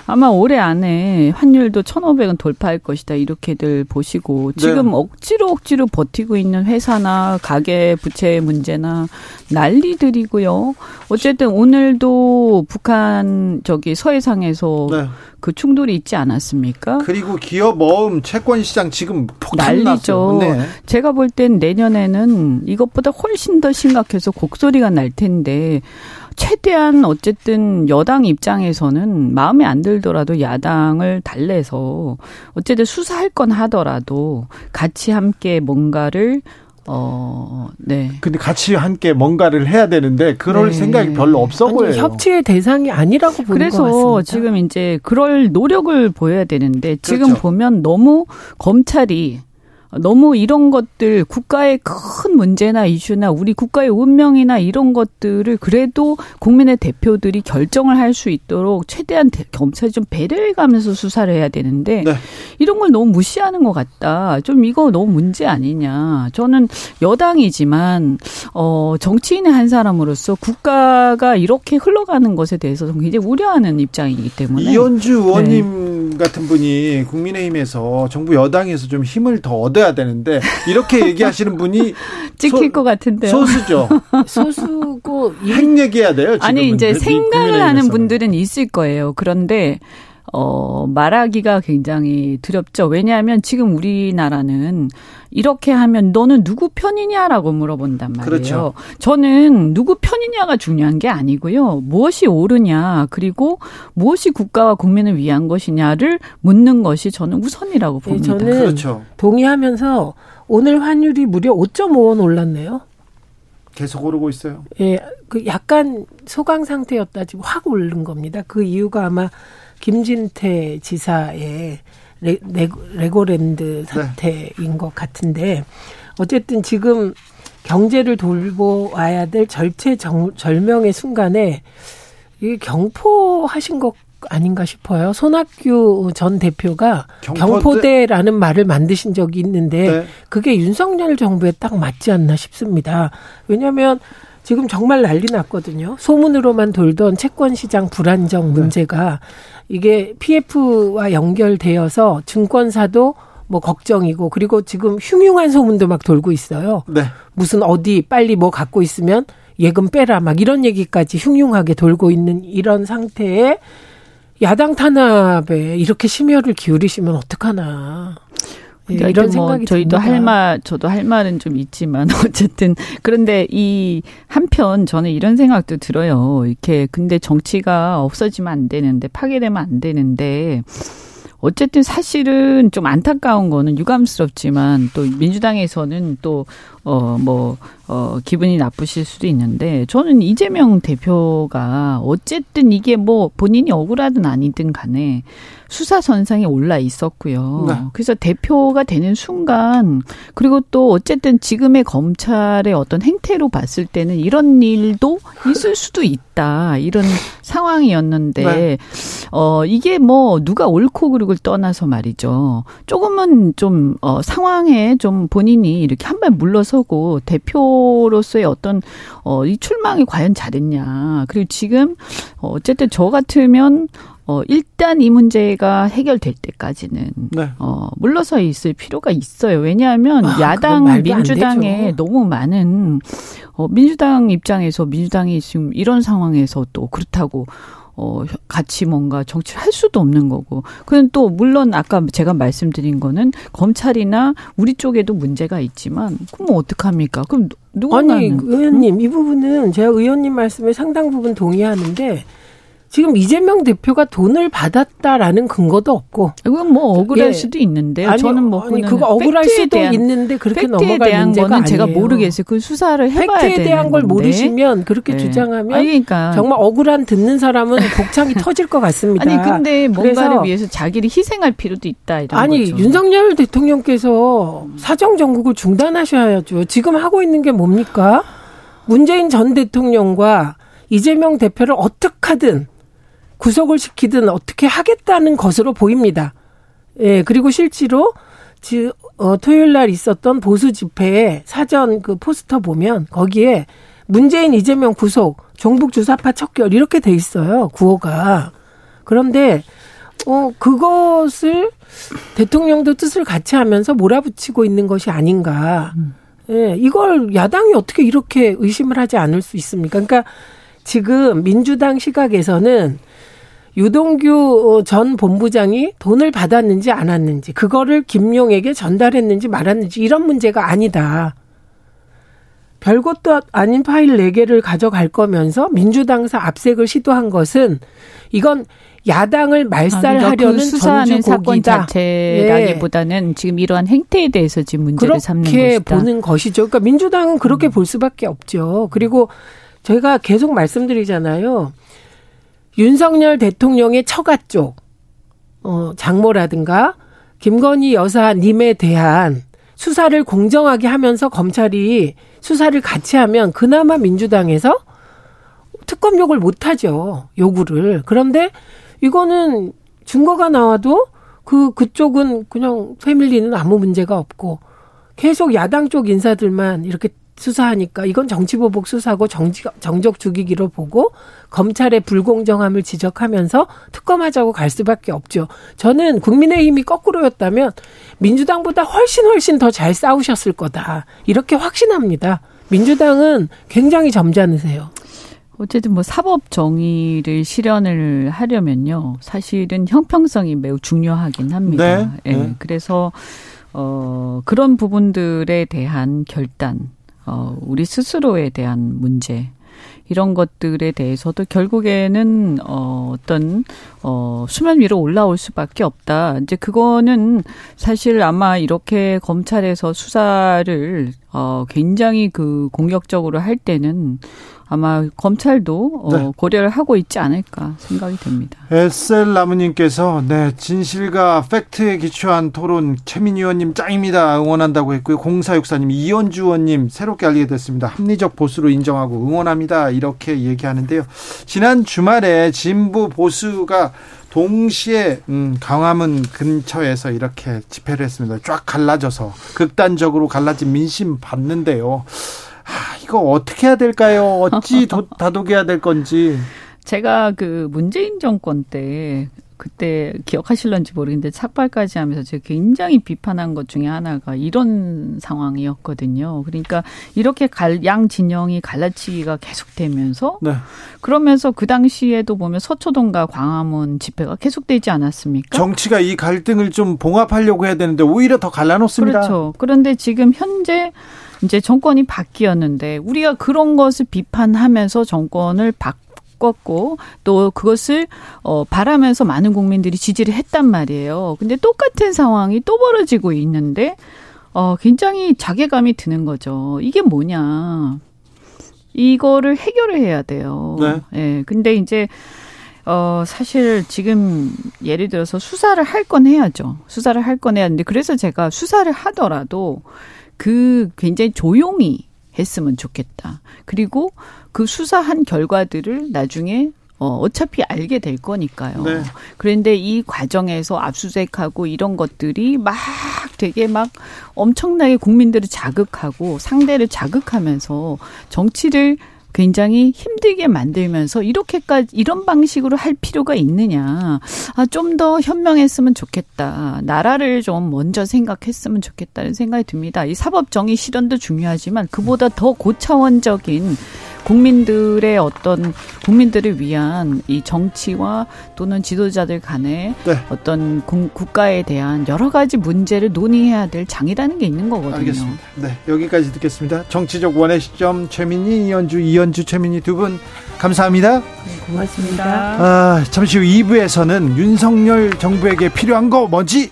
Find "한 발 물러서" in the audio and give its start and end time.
216.06-216.68